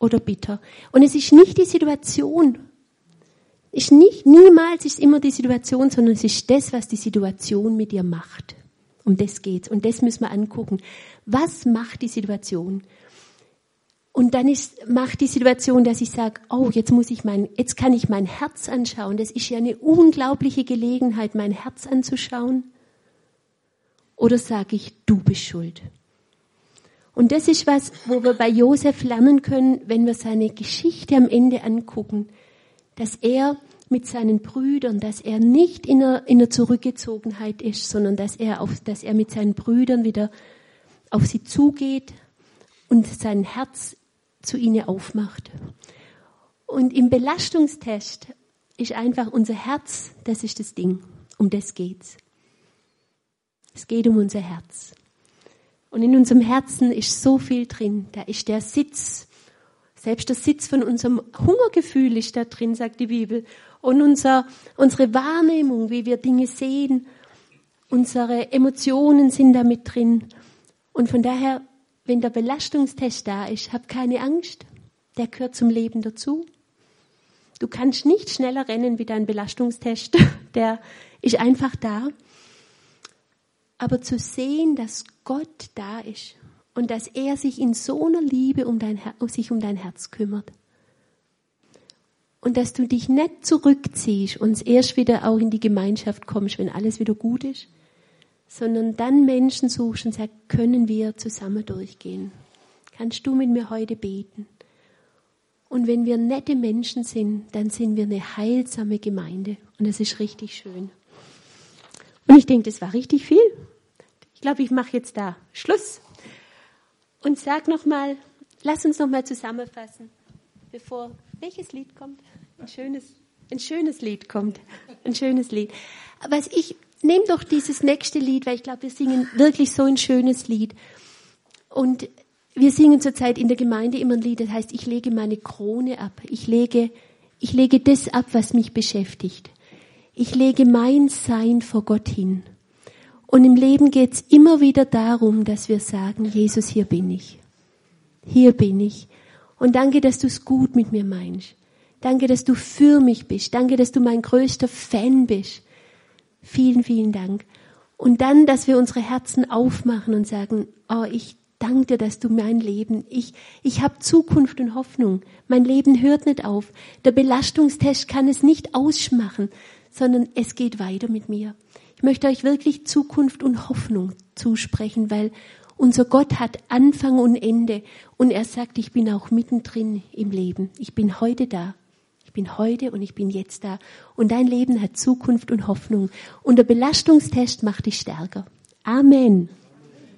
oder 0.03 0.19
bitter. 0.19 0.59
Und 0.91 1.01
es 1.01 1.15
ist 1.15 1.31
nicht 1.31 1.57
die 1.57 1.65
Situation, 1.65 2.59
ist 3.71 3.91
nicht, 3.91 4.25
niemals 4.25 4.85
ist 4.85 4.99
immer 4.99 5.21
die 5.21 5.31
Situation, 5.31 5.89
sondern 5.89 6.13
es 6.13 6.25
ist 6.25 6.49
das, 6.51 6.73
was 6.73 6.89
die 6.89 6.97
Situation 6.97 7.77
mit 7.77 7.93
dir 7.93 8.03
macht. 8.03 8.55
Um 9.05 9.17
das 9.17 9.41
geht's. 9.41 9.69
Und 9.69 9.85
das 9.85 10.01
müssen 10.01 10.21
wir 10.21 10.31
angucken. 10.31 10.77
Was 11.25 11.65
macht 11.65 12.01
die 12.01 12.07
Situation? 12.09 12.83
Und 14.11 14.33
dann 14.35 14.47
ist, 14.47 14.87
macht 14.87 15.21
die 15.21 15.27
Situation, 15.27 15.83
dass 15.83 16.01
ich 16.01 16.11
sage, 16.11 16.41
oh, 16.49 16.69
jetzt 16.71 16.91
muss 16.91 17.09
ich 17.09 17.23
mein, 17.23 17.49
jetzt 17.57 17.77
kann 17.77 17.93
ich 17.93 18.09
mein 18.09 18.25
Herz 18.25 18.69
anschauen. 18.69 19.17
Das 19.17 19.31
ist 19.31 19.49
ja 19.49 19.57
eine 19.57 19.77
unglaubliche 19.77 20.65
Gelegenheit, 20.65 21.33
mein 21.33 21.51
Herz 21.51 21.87
anzuschauen. 21.87 22.71
Oder 24.17 24.37
sage 24.37 24.75
ich, 24.75 24.93
du 25.05 25.17
bist 25.17 25.41
schuld. 25.41 25.81
Und 27.13 27.31
das 27.31 27.47
ist 27.47 27.67
was, 27.67 27.91
wo 28.05 28.23
wir 28.23 28.33
bei 28.33 28.49
Josef 28.49 29.03
lernen 29.03 29.41
können, 29.41 29.81
wenn 29.85 30.05
wir 30.05 30.15
seine 30.15 30.49
Geschichte 30.49 31.15
am 31.15 31.29
Ende 31.29 31.63
angucken 31.63 32.29
dass 32.95 33.15
er 33.15 33.57
mit 33.89 34.07
seinen 34.07 34.41
Brüdern, 34.41 34.99
dass 34.99 35.21
er 35.21 35.39
nicht 35.39 35.85
in 35.85 35.99
der, 35.99 36.27
in 36.27 36.39
der 36.39 36.49
Zurückgezogenheit 36.49 37.61
ist, 37.61 37.89
sondern 37.89 38.15
dass 38.15 38.35
er, 38.35 38.61
auf, 38.61 38.79
dass 38.81 39.03
er 39.03 39.13
mit 39.13 39.31
seinen 39.31 39.53
Brüdern 39.53 40.03
wieder 40.03 40.31
auf 41.09 41.25
sie 41.25 41.43
zugeht 41.43 42.13
und 42.89 43.05
sein 43.05 43.43
Herz 43.43 43.95
zu 44.41 44.57
ihnen 44.57 44.87
aufmacht. 44.87 45.51
Und 46.65 46.93
im 46.93 47.09
Belastungstest 47.09 48.27
ist 48.77 48.93
einfach 48.93 49.31
unser 49.31 49.53
Herz, 49.53 50.11
das 50.23 50.43
ist 50.43 50.59
das 50.59 50.73
Ding. 50.73 51.03
Um 51.37 51.49
das 51.49 51.73
geht's. 51.73 52.17
Es 53.75 53.87
geht 53.87 54.07
um 54.07 54.17
unser 54.17 54.39
Herz. 54.39 54.93
Und 55.93 56.03
in 56.03 56.15
unserem 56.15 56.41
Herzen 56.41 56.91
ist 56.91 57.21
so 57.21 57.37
viel 57.37 57.67
drin. 57.67 58.07
Da 58.11 58.23
ist 58.23 58.49
der 58.49 58.59
Sitz 58.59 59.27
selbst 60.03 60.27
der 60.27 60.35
Sitz 60.35 60.67
von 60.67 60.83
unserem 60.83 61.21
Hungergefühl 61.39 62.17
ist 62.17 62.35
da 62.35 62.43
drin, 62.43 62.75
sagt 62.75 62.99
die 62.99 63.07
Bibel. 63.07 63.45
Und 63.79 64.01
unser, 64.01 64.45
unsere 64.75 65.13
Wahrnehmung, 65.13 65.91
wie 65.91 66.05
wir 66.05 66.17
Dinge 66.17 66.45
sehen, 66.45 67.07
unsere 67.89 68.51
Emotionen 68.51 69.31
sind 69.31 69.53
da 69.53 69.63
mit 69.63 69.81
drin. 69.85 70.25
Und 70.91 71.07
von 71.07 71.23
daher, 71.23 71.61
wenn 72.03 72.19
der 72.19 72.31
Belastungstest 72.31 73.25
da 73.29 73.45
ist, 73.45 73.71
hab 73.71 73.87
keine 73.87 74.19
Angst. 74.19 74.65
Der 75.15 75.27
gehört 75.27 75.55
zum 75.55 75.69
Leben 75.69 76.01
dazu. 76.01 76.45
Du 77.59 77.69
kannst 77.69 78.05
nicht 78.05 78.29
schneller 78.29 78.67
rennen 78.67 78.99
wie 78.99 79.05
dein 79.05 79.25
Belastungstest, 79.25 80.17
der 80.53 80.81
ist 81.21 81.39
einfach 81.39 81.77
da. 81.77 82.09
Aber 83.83 83.99
zu 83.99 84.17
sehen, 84.17 84.77
dass 84.77 85.03
Gott 85.25 85.67
da 85.75 85.99
ist 85.99 86.35
und 86.73 86.89
dass 86.89 87.07
er 87.07 87.35
sich 87.35 87.59
in 87.59 87.73
so 87.73 88.05
einer 88.05 88.21
Liebe 88.21 88.65
um 88.65 88.79
dein, 88.79 88.97
sich 89.27 89.51
um 89.51 89.59
dein 89.59 89.75
Herz 89.75 90.09
kümmert. 90.09 90.53
Und 92.39 92.55
dass 92.55 92.71
du 92.71 92.87
dich 92.87 93.09
nicht 93.09 93.45
zurückziehst 93.45 94.37
und 94.37 94.65
erst 94.65 94.95
wieder 94.95 95.27
auch 95.27 95.37
in 95.37 95.49
die 95.49 95.59
Gemeinschaft 95.59 96.27
kommst, 96.27 96.59
wenn 96.59 96.69
alles 96.69 97.01
wieder 97.01 97.13
gut 97.13 97.43
ist, 97.43 97.67
sondern 98.47 98.95
dann 98.95 99.25
Menschen 99.25 99.67
suchst 99.67 100.05
und 100.05 100.13
sagst, 100.13 100.33
können 100.47 100.87
wir 100.87 101.17
zusammen 101.17 101.65
durchgehen? 101.65 102.31
Kannst 102.97 103.27
du 103.27 103.35
mit 103.35 103.49
mir 103.49 103.69
heute 103.69 103.97
beten? 103.97 104.47
Und 105.67 105.87
wenn 105.87 106.05
wir 106.05 106.15
nette 106.15 106.55
Menschen 106.55 107.03
sind, 107.03 107.47
dann 107.51 107.69
sind 107.69 107.97
wir 107.97 108.05
eine 108.05 108.37
heilsame 108.37 108.99
Gemeinde. 108.99 109.57
Und 109.77 109.89
das 109.89 109.99
ist 109.99 110.19
richtig 110.19 110.55
schön. 110.55 110.89
Und 112.27 112.37
ich 112.37 112.45
denke, 112.45 112.69
das 112.69 112.79
war 112.79 112.93
richtig 112.93 113.25
viel. 113.25 113.41
Ich 114.43 114.45
glaube, 114.45 114.61
ich 114.61 114.71
mache 114.71 114.89
jetzt 114.91 115.15
da 115.15 115.37
Schluss. 115.53 116.01
Und 117.21 117.39
sag 117.39 117.69
nochmal, 117.69 118.17
lass 118.61 118.83
uns 118.83 118.99
nochmal 118.99 119.23
zusammenfassen, 119.23 120.09
bevor 120.69 121.11
welches 121.39 121.71
Lied 121.71 121.95
kommt? 121.95 122.19
Ein 122.57 122.67
schönes, 122.67 123.05
ein 123.49 123.59
schönes 123.59 124.01
Lied 124.01 124.27
kommt. 124.27 124.59
Ein 125.05 125.15
schönes 125.15 125.51
Lied. 125.51 125.71
Was 126.27 126.47
ich, 126.47 126.75
nehme 127.01 127.23
doch 127.25 127.45
dieses 127.45 127.83
nächste 127.83 128.19
Lied, 128.19 128.45
weil 128.45 128.55
ich 128.55 128.63
glaube, 128.63 128.81
wir 128.81 128.89
singen 128.89 129.29
wirklich 129.37 129.71
so 129.71 129.83
ein 129.83 129.95
schönes 129.95 130.49
Lied. 130.49 130.75
Und 131.69 132.09
wir 132.53 132.71
singen 132.73 132.99
zurzeit 132.99 133.37
in 133.37 133.47
der 133.47 133.55
Gemeinde 133.55 133.97
immer 133.97 134.15
ein 134.15 134.21
Lied, 134.21 134.41
das 134.41 134.49
heißt, 134.49 134.73
ich 134.73 134.85
lege 134.85 135.09
meine 135.09 135.37
Krone 135.37 135.99
ab. 135.99 136.21
Ich 136.27 136.47
lege, 136.47 136.91
ich 137.39 137.53
lege 137.53 137.79
das 137.79 138.09
ab, 138.09 138.25
was 138.33 138.53
mich 138.53 138.73
beschäftigt. 138.73 139.51
Ich 140.13 140.35
lege 140.35 140.65
mein 140.65 141.07
Sein 141.07 141.61
vor 141.61 141.85
Gott 141.85 142.09
hin. 142.09 142.43
Und 143.33 143.45
im 143.45 143.55
Leben 143.55 143.89
geht 143.89 144.13
es 144.13 144.21
immer 144.29 144.61
wieder 144.61 144.85
darum, 144.85 145.43
dass 145.43 145.67
wir 145.67 145.79
sagen, 145.79 146.25
Jesus, 146.25 146.67
hier 146.67 146.85
bin 146.85 147.09
ich. 147.09 147.39
Hier 148.23 148.51
bin 148.51 148.79
ich. 148.79 149.07
Und 149.57 149.73
danke, 149.73 150.01
dass 150.01 150.19
du 150.19 150.27
es 150.27 150.45
gut 150.45 150.75
mit 150.75 150.91
mir 150.91 151.03
meinst. 151.03 151.55
Danke, 151.99 152.27
dass 152.27 152.43
du 152.43 152.53
für 152.53 152.99
mich 152.99 153.27
bist. 153.27 153.55
Danke, 153.55 153.75
dass 153.75 153.91
du 153.91 154.01
mein 154.01 154.21
größter 154.21 154.67
Fan 154.67 155.25
bist. 155.25 155.63
Vielen, 156.43 156.83
vielen 156.83 157.11
Dank. 157.11 157.43
Und 157.97 158.21
dann, 158.21 158.45
dass 158.45 158.67
wir 158.67 158.77
unsere 158.77 158.99
Herzen 158.99 159.49
aufmachen 159.49 160.13
und 160.13 160.27
sagen, 160.27 160.67
oh, 160.87 161.05
ich 161.11 161.35
danke 161.57 161.87
dir, 161.87 161.97
dass 161.97 162.19
du 162.19 162.29
mein 162.29 162.59
Leben, 162.59 163.03
ich, 163.09 163.33
ich 163.63 163.81
habe 163.81 163.97
Zukunft 163.97 164.59
und 164.59 164.75
Hoffnung. 164.75 165.23
Mein 165.47 165.65
Leben 165.65 165.99
hört 166.03 166.27
nicht 166.27 166.45
auf. 166.45 166.71
Der 167.03 167.11
Belastungstest 167.11 168.07
kann 168.07 168.27
es 168.27 168.43
nicht 168.43 168.75
ausschmachen, 168.75 169.49
sondern 169.89 170.29
es 170.35 170.53
geht 170.53 170.77
weiter 170.77 171.09
mit 171.09 171.29
mir. 171.29 171.55
Ich 172.03 172.05
möchte 172.05 172.27
euch 172.27 172.43
wirklich 172.43 172.85
Zukunft 172.85 173.43
und 173.43 173.69
Hoffnung 173.69 174.11
zusprechen, 174.35 175.09
weil 175.09 175.31
unser 175.77 176.03
Gott 176.03 176.37
hat 176.37 176.57
Anfang 176.67 177.17
und 177.17 177.37
Ende 177.37 177.81
und 178.17 178.29
er 178.29 178.43
sagt, 178.43 178.77
ich 178.77 178.91
bin 178.91 179.09
auch 179.09 179.31
mittendrin 179.31 180.03
im 180.11 180.29
Leben. 180.29 180.69
Ich 180.77 180.95
bin 180.95 181.21
heute 181.21 181.47
da. 181.47 181.75
Ich 182.25 182.33
bin 182.33 182.57
heute 182.57 182.91
und 182.91 183.01
ich 183.01 183.15
bin 183.15 183.29
jetzt 183.29 183.63
da. 183.63 183.79
Und 184.17 184.31
dein 184.33 184.47
Leben 184.47 184.81
hat 184.81 184.97
Zukunft 184.97 185.49
und 185.49 185.65
Hoffnung. 185.67 186.09
Und 186.41 186.57
der 186.57 186.65
Belastungstest 186.65 187.63
macht 187.63 187.85
dich 187.85 188.01
stärker. 188.01 188.47
Amen. 188.83 189.47